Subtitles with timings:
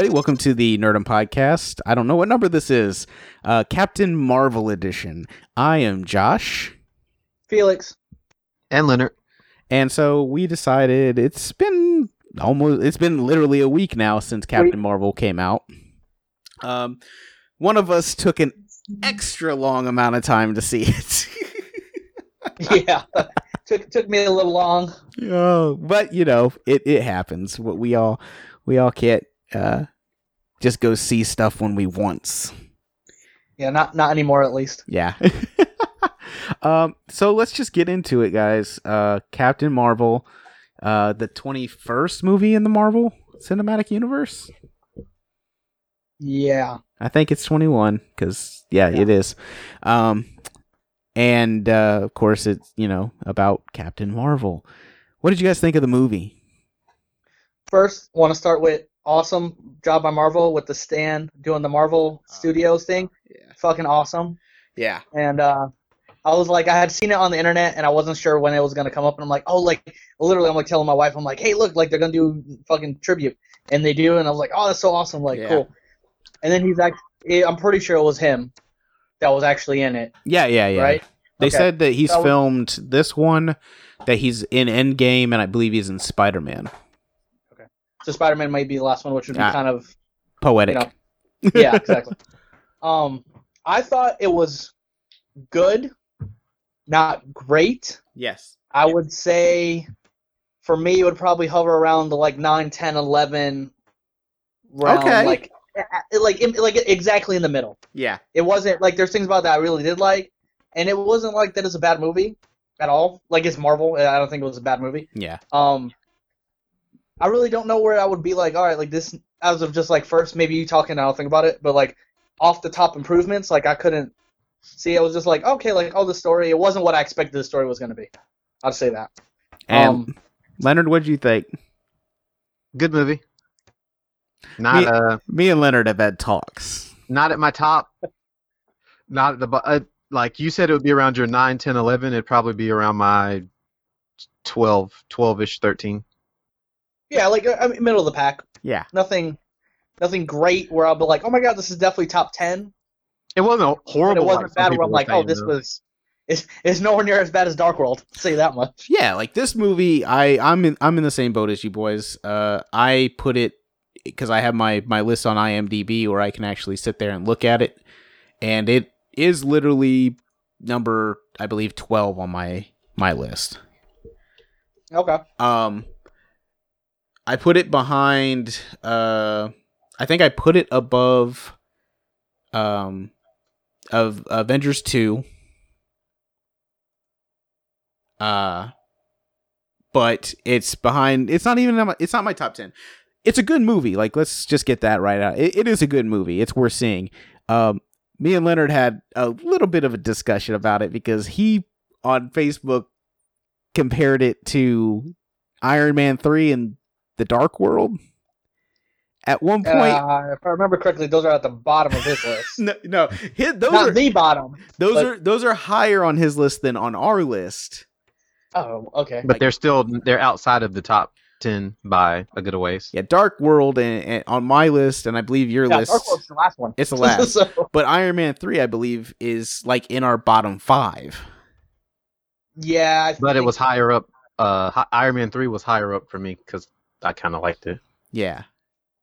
[0.00, 1.78] everybody, welcome to the Nerdum Podcast.
[1.84, 3.06] I don't know what number this is.
[3.44, 5.26] Uh, Captain Marvel edition.
[5.58, 6.74] I am Josh,
[7.50, 7.94] Felix.
[8.70, 9.14] and Leonard.
[9.68, 12.08] and so we decided it's been
[12.40, 15.64] almost it's been literally a week now since Captain Marvel came out.
[16.62, 17.00] Um,
[17.58, 18.52] one of us took an
[19.02, 21.28] extra long amount of time to see it.
[22.70, 23.02] Yeah,
[23.66, 24.94] took took me a little long.
[25.24, 27.60] Oh, but you know, it it happens.
[27.60, 28.18] What we all
[28.64, 29.84] we all can't uh
[30.60, 32.52] just go see stuff when we want.
[33.56, 34.84] Yeah, not not anymore at least.
[34.86, 35.14] Yeah.
[36.62, 38.78] um so let's just get into it, guys.
[38.84, 40.26] Uh Captain Marvel,
[40.82, 44.50] uh the 21st movie in the Marvel Cinematic Universe.
[46.18, 49.00] Yeah, I think it's 21 cuz yeah, Yeah.
[49.02, 49.34] it is.
[49.82, 50.26] Um
[51.16, 54.64] and uh of course it's, you know, about Captain Marvel.
[55.20, 56.36] What did you guys think of the movie?
[57.70, 62.22] first want to start with awesome job by Marvel with the stand doing the Marvel
[62.26, 63.08] Studios thing.
[63.30, 63.52] Yeah.
[63.56, 64.38] Fucking awesome.
[64.76, 65.00] Yeah.
[65.14, 65.68] And uh,
[66.24, 68.54] I was like, I had seen it on the internet, and I wasn't sure when
[68.54, 70.94] it was gonna come up, and I'm like, oh, like literally, I'm like telling my
[70.94, 73.36] wife, I'm like, hey, look, like they're gonna do fucking tribute,
[73.72, 75.48] and they do, and I was like, oh, that's so awesome, like Yeah.
[75.48, 75.68] cool.
[76.42, 76.94] And then he's like,
[77.46, 78.52] I'm pretty sure it was him
[79.20, 80.82] that was actually in it, Yeah, yeah, yeah.
[80.82, 81.02] right?
[81.38, 81.56] They Okay.
[81.56, 83.56] said that he's So- filmed this one,
[84.06, 86.70] that he's in Endgame, and I believe he's in Spider Man.
[88.04, 89.52] So Spider-Man might be the last one, which would be Ah.
[89.52, 89.94] kind of
[90.40, 90.74] Poetic.
[91.42, 92.16] You know, yeah, exactly.
[92.82, 93.24] um,
[93.66, 94.72] I thought it was
[95.50, 95.90] good,
[96.86, 98.00] not great.
[98.14, 98.56] yes.
[98.72, 99.88] I would say
[100.62, 103.72] for me it would probably hover around the like 9, 10, 11
[104.70, 105.26] round, Okay.
[105.26, 105.50] like
[106.12, 107.78] like in- like exactly in the middle.
[107.94, 108.18] Yeah.
[108.32, 110.32] It wasn't like there's things about that I really did like,
[110.74, 112.36] and it wasn't like that it's a bad movie
[112.78, 113.22] at all.
[113.28, 115.08] Like it's Marvel, I don't think it was a bad movie.
[115.14, 115.38] Yeah.
[115.52, 115.90] Um,
[117.20, 119.72] I really don't know where I would be like, all right, like this as of
[119.72, 121.96] just like first, maybe you talking, I don't think about it, but like
[122.40, 124.12] off the top improvements, like I couldn't
[124.62, 124.96] see.
[124.96, 127.44] I was just like, okay, like oh, the story, it wasn't what I expected the
[127.44, 128.08] story was going to be.
[128.64, 129.10] I'd say that.
[129.68, 130.16] And Um,
[130.60, 131.46] Leonard, what do you think?
[132.76, 133.20] Good movie.
[134.58, 136.94] Not Me- uh, Me and Leonard have had talks.
[137.08, 137.90] not at my top.
[139.08, 142.12] Not at the uh, like you said it would be around your 9, 10, 11.
[142.12, 143.44] It'd probably be around my
[144.44, 146.04] 12, 12ish, 13.
[147.10, 148.42] Yeah, like I mean, middle of the pack.
[148.62, 148.84] Yeah.
[148.92, 149.36] Nothing,
[150.00, 152.72] nothing great where I'll be like, oh my god, this is definitely top ten.
[153.36, 154.22] It wasn't But horrible.
[154.22, 155.46] it wasn't bad where I'm like, oh, this though.
[155.48, 155.82] was.
[156.28, 158.04] It's, it's nowhere near as bad as Dark World.
[158.12, 158.86] Say that much.
[158.88, 162.16] Yeah, like this movie, I I'm in I'm in the same boat as you boys.
[162.22, 163.54] Uh, I put it
[164.04, 167.26] because I have my my list on IMDb where I can actually sit there and
[167.26, 167.76] look at it,
[168.40, 170.16] and it is literally
[170.60, 173.58] number I believe twelve on my my list.
[174.92, 175.18] Okay.
[175.40, 175.84] Um,
[177.26, 178.60] I put it behind.
[178.82, 179.50] Uh,
[179.98, 181.56] I think I put it above.
[182.52, 183.12] Um,
[183.92, 185.24] of Avengers two.
[188.18, 188.70] Uh,
[189.92, 191.30] but it's behind.
[191.30, 191.94] It's not even.
[191.98, 192.72] It's not my top ten.
[193.24, 193.96] It's a good movie.
[193.96, 195.38] Like let's just get that right out.
[195.38, 196.40] It, it is a good movie.
[196.40, 197.10] It's worth seeing.
[197.48, 197.80] Um,
[198.18, 201.64] me and Leonard had a little bit of a discussion about it because he
[202.04, 202.86] on Facebook
[203.74, 205.14] compared it to
[205.62, 206.76] Iron Man 3 and
[207.20, 207.98] The Dark World.
[209.26, 212.24] At one point, Uh, if I remember correctly, those are at the bottom of his
[212.24, 212.48] list.
[212.58, 214.56] no, no, his, those Not are the bottom.
[214.78, 217.86] those but- are those are higher on his list than on our list.
[218.54, 219.20] Oh, okay.
[219.22, 222.88] But they're still they're outside of the top 10 by a good ways.
[222.94, 226.08] Yeah, Dark World and, and on my list, and I believe your yeah, list, Dark
[226.08, 226.72] World's the last one.
[226.78, 227.28] it's the last.
[227.34, 231.20] so, but Iron Man 3, I believe, is like in our bottom five.
[232.56, 234.06] yeah, I But it was higher up.
[234.38, 236.66] Uh, Iron Man 3 was higher up for me because
[237.02, 237.78] I kind of liked it.
[238.12, 238.44] Yeah,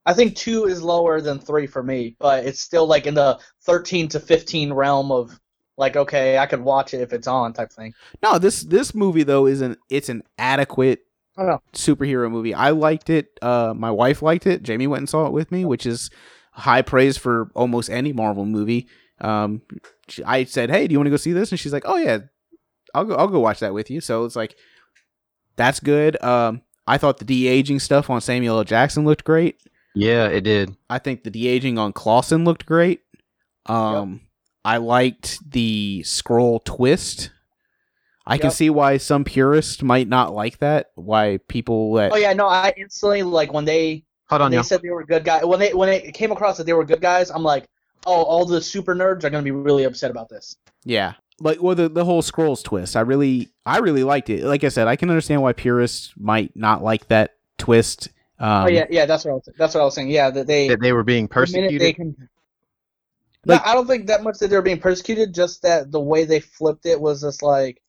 [0.06, 3.40] I think two is lower than three for me, but it's still like in the
[3.64, 5.40] thirteen to fifteen realm of
[5.78, 7.94] like, okay, I could watch it if it's on type thing.
[8.24, 11.02] no this this movie though isn't it's an adequate
[11.38, 11.62] I don't know.
[11.74, 12.54] superhero movie.
[12.56, 13.28] I liked it.
[13.44, 14.64] Uh, my wife liked it.
[14.64, 16.10] Jamie went and saw it with me, which is
[16.52, 18.88] high praise for almost any Marvel movie.
[19.22, 19.62] Um,
[20.10, 21.98] she- I said, "Hey, do you want to go see this?" And she's like, "Oh
[21.98, 22.20] yeah,
[22.96, 23.14] I'll go.
[23.16, 24.56] I'll go watch that with you." So it's like
[25.58, 26.22] that's good.
[26.24, 28.64] Um, I thought the de aging stuff on Samuel L.
[28.64, 29.60] Jackson looked great.
[29.94, 30.76] Yeah, it did.
[30.90, 33.02] I think the de aging on Coulson looked great.
[33.66, 34.22] Um,
[34.64, 37.32] I liked the Skrull twist.
[38.26, 40.92] I can see why some purists might not like that.
[40.96, 44.58] Why people that Oh yeah, no, I instantly like when they Hold when on, they
[44.58, 44.64] y'all.
[44.64, 47.02] said they were good guys when they when it came across that they were good
[47.02, 47.68] guys, I'm like,
[48.06, 50.58] oh, all the super nerds are gonna be really upset about this.
[50.84, 51.14] Yeah.
[51.40, 52.96] Like well the the whole Skrulls twist.
[52.96, 54.44] I really I really liked it.
[54.44, 58.10] Like I said, I can understand why purists might not like that twist.
[58.40, 60.10] Um, oh yeah, yeah, that's what I was, that's what I was saying.
[60.10, 61.82] Yeah, that they That they were being the persecuted.
[61.82, 62.16] they can.
[63.46, 65.34] Like- no, I don't think that much that they're being persecuted.
[65.34, 67.82] Just that the way they flipped it was just like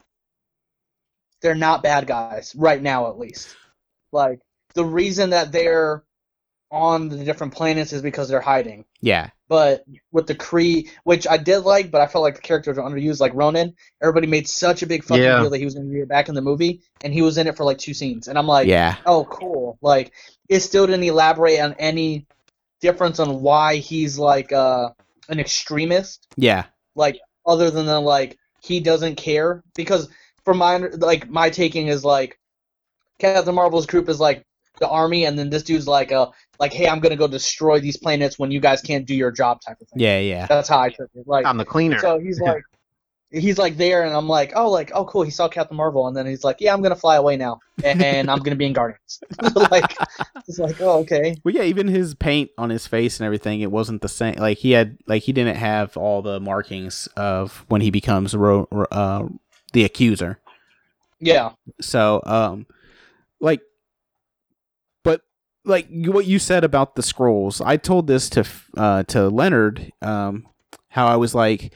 [1.41, 3.56] they're not bad guys right now, at least.
[4.12, 4.41] Like
[4.75, 6.05] the reason that they're
[6.70, 8.85] on the different planets is because they're hiding.
[9.00, 9.31] Yeah.
[9.49, 12.82] But with the Kree, which I did like, but I felt like the characters were
[12.82, 13.75] underused, like Ronan.
[14.03, 15.41] Everybody made such a big fucking Yeah.
[15.41, 17.47] deal that he was going to be back in the movie, and he was in
[17.47, 18.29] it for like two scenes.
[18.29, 18.97] And I'm like, yeah.
[19.06, 19.79] oh, cool.
[19.81, 20.12] Like,
[20.50, 22.26] it still didn't elaborate on any
[22.81, 24.91] difference on why he's like uh,
[25.31, 26.64] an extremist, Yeah.
[26.94, 29.62] like other than the, like he doesn't care.
[29.75, 30.09] Because
[30.44, 32.38] from my like my taking is like
[33.19, 34.44] Captain Marvel's group is like
[34.81, 36.31] the army, and then this dude's like uh
[36.61, 39.61] like hey, I'm gonna go destroy these planets when you guys can't do your job
[39.61, 40.01] type of thing.
[40.01, 40.19] Yeah.
[40.19, 40.47] Yeah.
[40.47, 41.27] That's how I took it.
[41.27, 41.99] Like I'm the cleaner.
[41.99, 42.63] so he's like,
[43.31, 45.23] he's like there, and I'm like, oh, like, oh, cool.
[45.23, 48.03] He saw Captain Marvel, and then he's like, yeah, I'm gonna fly away now, and,
[48.03, 49.21] and I'm gonna be in Guardians.
[49.71, 49.97] like,
[50.49, 51.37] it's like, oh, okay.
[51.45, 54.37] Well, yeah, even his paint on his face and everything, it wasn't the same.
[54.37, 58.67] Like he had, like he didn't have all the markings of when he becomes ro-
[58.71, 59.29] ro- uh,
[59.73, 60.41] the accuser.
[61.21, 61.51] Yeah,
[61.81, 62.67] So, um,
[63.41, 63.63] like, but
[65.69, 68.44] like what you said about the Skrulls, I told this to
[68.76, 70.47] uh to Leonard, um,
[70.88, 71.73] how I was like,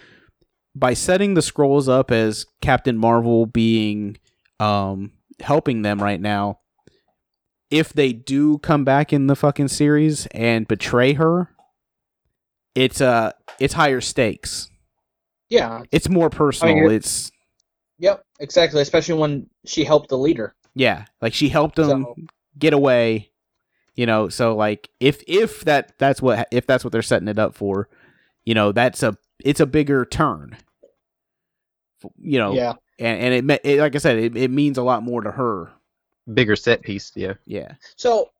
[0.74, 4.16] by setting the Skrulls up as Captain Marvel being,
[4.58, 6.58] um, helping them right now.
[7.70, 11.48] If they do come back in the fucking series and betray her,
[12.74, 14.68] it's uh it's higher stakes.
[15.48, 16.74] yeah, It's more personal.
[16.76, 17.30] you're- it's
[17.98, 18.80] yep, exactly.
[18.82, 20.54] Especially when she helped the leader.
[20.74, 22.16] Yeah, like she helped them So-
[22.58, 23.30] get away.
[23.94, 27.38] You know, so like if if that that's what if that's what they're setting it
[27.38, 27.88] up for,
[28.44, 30.56] you know, that's a it's a bigger turn.
[32.18, 35.02] You know, Yeah, and and it, it like I said, it, it means a lot
[35.02, 35.70] more to her.
[36.32, 37.12] Bigger set piece.
[37.14, 37.34] Yeah.
[37.46, 38.30] Yeah, So,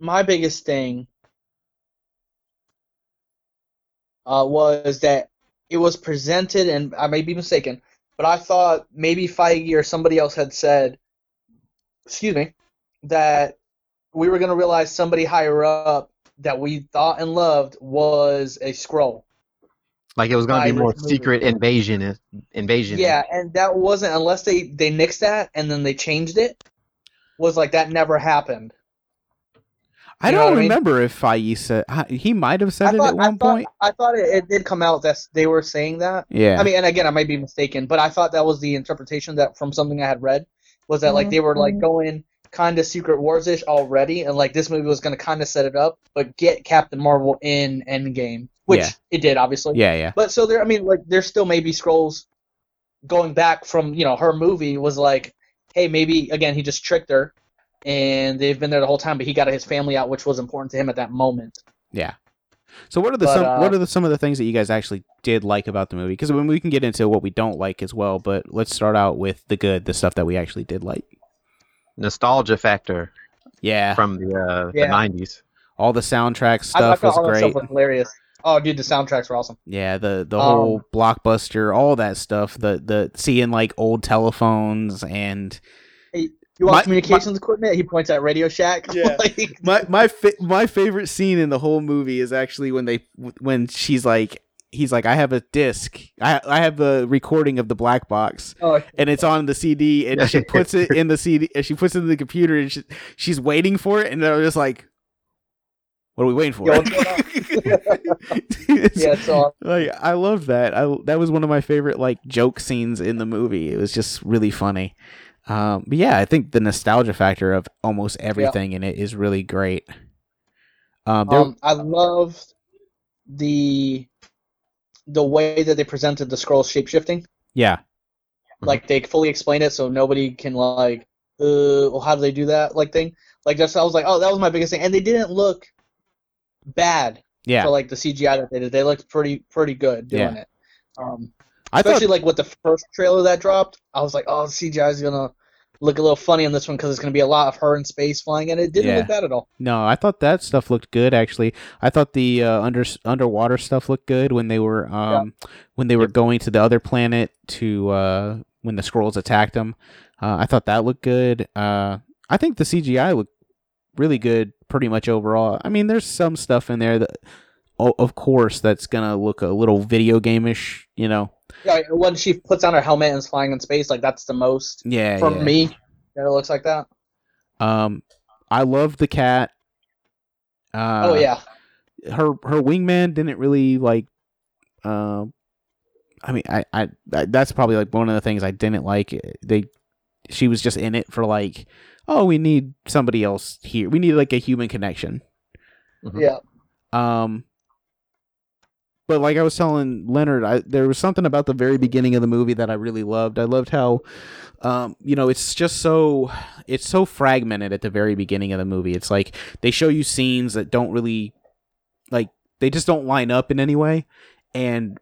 [0.00, 1.06] my biggest thing
[4.26, 5.30] uh, was that
[5.70, 7.80] it was presented, and I may be mistaken,
[8.16, 10.98] but I thought maybe Feige or somebody else had said,
[12.06, 12.52] excuse me,
[13.04, 13.58] that
[14.14, 18.72] we were going to realize somebody higher up that we thought and loved was a
[18.72, 19.24] Skrull.
[20.16, 21.16] Like it was going to be more movie.
[21.16, 22.02] secret invasion.
[22.02, 22.14] Uh,
[22.52, 22.98] invasion.
[22.98, 26.62] Yeah, and that wasn't unless they they nixed that and then they changed it.
[27.38, 28.72] Was like that never happened.
[30.20, 30.70] I You know don't what I mean?
[30.70, 33.36] remember if Feige said uh, he might have said I it thought, at one I
[33.36, 33.68] thought, point.
[33.80, 36.26] I thought it, it did come out that they were saying that.
[36.30, 38.74] Yeah, I mean, and again, I might be mistaken, but I thought that was the
[38.76, 40.46] interpretation that from something I had read
[40.88, 41.30] was that like mm-hmm.
[41.32, 41.80] they were like mm-hmm.
[41.80, 45.42] going kind of Secret Wars ish already, and like this movie was going to kind
[45.42, 48.90] of set it up, but get Captain Marvel in Endgame, which Yeah.
[49.10, 49.76] it did obviously.
[49.78, 52.26] yeah, yeah, But so there, I mean, like there's still maybe Skrulls
[53.06, 55.34] going back from you know her movie was like,
[55.74, 57.34] hey, maybe again he just tricked her,
[57.84, 60.38] and they've been there the whole time, but he got his family out, which was
[60.38, 61.58] important to him at that moment.
[61.92, 62.14] yeah.
[62.88, 64.44] So what are the But, some uh, what are the some of the things that
[64.44, 66.12] you guys actually did like about the movie?
[66.14, 68.96] Because when we can get into what we don't like as well, but let's start
[68.96, 71.04] out with the good, the stuff that we actually did like.
[71.96, 73.12] Nostalgia factor
[73.60, 74.86] Yeah, from the uh, Yeah.
[74.86, 75.42] the 90s.
[75.78, 77.50] all the soundtrack I stuff thought all was that great.
[77.50, 78.08] stuff was hilarious.
[78.46, 79.56] Oh, dude, the soundtracks were awesome.
[79.66, 82.58] Yeah, the the Um, whole blockbuster, all that stuff.
[82.58, 85.58] The the seeing like old telephones and
[86.12, 87.74] You want My- communications equipment?
[87.74, 88.86] He points at Radio Shack.
[88.94, 89.16] Yeah.
[89.18, 93.06] Like, my my fa- my favorite scene in the whole movie is actually when they
[93.40, 94.40] when she's like
[94.74, 96.00] he's like I have a disc.
[96.20, 100.08] I I have a recording of the black box oh, and it's on the CD
[100.08, 102.70] and she puts it in the CD and she puts it in the computer and
[102.70, 102.82] she,
[103.16, 104.86] she's waiting for it and they're just like
[106.14, 106.68] what are we waiting for?
[106.68, 107.70] Yeah, what's going
[108.68, 110.74] It's- yeah, like I love that.
[110.74, 113.72] I that was one of my favorite like joke scenes in the movie.
[113.72, 114.94] It was just really funny.
[115.46, 119.42] Um, but yeah, I think the nostalgia factor of almost everything in it is really
[119.42, 119.86] great.
[121.06, 122.54] Um, there, um, I loved
[123.26, 124.06] the
[125.06, 127.26] the way that they presented the Skrull shape shifting.
[127.54, 127.80] yeah,
[128.60, 131.02] Like they fully explained it, so nobody can like,
[131.40, 132.74] uh, well, how do they do that?
[132.76, 133.14] Like thing.
[133.44, 135.66] Like that's I was like, oh, that was my biggest thing, and they didn't look
[136.66, 137.62] bad yeah.
[137.64, 138.72] for like the CGI that they did.
[138.72, 140.42] They looked pretty pretty good doing Yeah.
[140.42, 140.48] it.
[140.96, 141.32] Um,
[141.72, 144.90] I thought especially like with the first trailer that dropped, I was like, oh, CGI
[144.90, 145.32] is gonna
[145.80, 147.76] look a little funny on this one because it's gonna be a lot of her
[147.76, 148.98] in space flying, and it didn't Yeah.
[148.98, 149.48] look bad at all.
[149.58, 151.52] no, I thought that stuff looked good actually.
[151.82, 155.34] I thought the uh, under underwater stuff looked good when they were um
[155.74, 159.74] when they were going to the other planet to uh when the Skrulls attacked them.
[160.22, 161.48] Uh, I thought that looked good.
[161.54, 161.98] Uh,
[162.30, 163.34] I think the CGI looked
[163.98, 165.60] really good pretty much overall.
[165.62, 167.18] I mean, there's some stuff in there that,
[167.78, 171.30] o- of course, that's gonna look a little video game-ish, you know.
[171.64, 174.34] Yeah, when she puts on her helmet and is flying in space, like that's the
[174.34, 175.42] most Yeah, for yeah.
[175.42, 175.66] me
[176.14, 176.86] that it looks like that.
[177.60, 178.02] Um,
[178.50, 179.50] I love the cat.
[180.72, 181.40] Uh, oh yeah.
[182.12, 184.06] her her wingman didn't really like.
[184.82, 185.32] Um,
[186.22, 189.18] I mean, I, I I that's probably like one of the things I didn't like.
[189.44, 189.64] They
[190.30, 191.66] she was just in it for like,
[192.08, 193.88] oh, we need somebody else here.
[193.88, 195.22] We need like a human connection.
[196.04, 196.20] Mhm.
[196.20, 196.38] Yeah.
[196.92, 197.44] Um,
[199.06, 202.22] but like I was telling Leonard, I, there was something about the very beginning of
[202.22, 203.38] the movie that I really loved.
[203.38, 204.00] I loved how,
[204.62, 206.30] um, you know, it's just so
[206.66, 208.92] it's so fragmented at the very beginning of the movie.
[208.92, 211.34] It's like they show you scenes that don't really,
[212.10, 212.30] like,
[212.60, 214.06] they just don't line up in any way.
[214.54, 214.98] And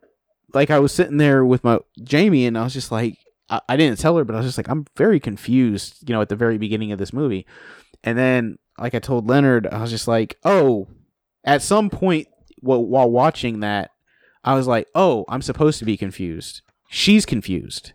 [0.53, 3.19] like I was sitting there with my Jamie, and I was just like,
[3.49, 6.23] I, I didn't tell her, but I was just like, I'm very confused, you know,
[6.23, 7.47] at the very beginning of this movie.
[8.03, 10.89] And then, like I told Leonard, I was just like, oh,
[11.45, 12.27] at some point
[12.59, 13.92] while, while watching that,
[14.45, 16.63] I was like, oh, I'm supposed to be confused.
[16.89, 17.93] She's confused.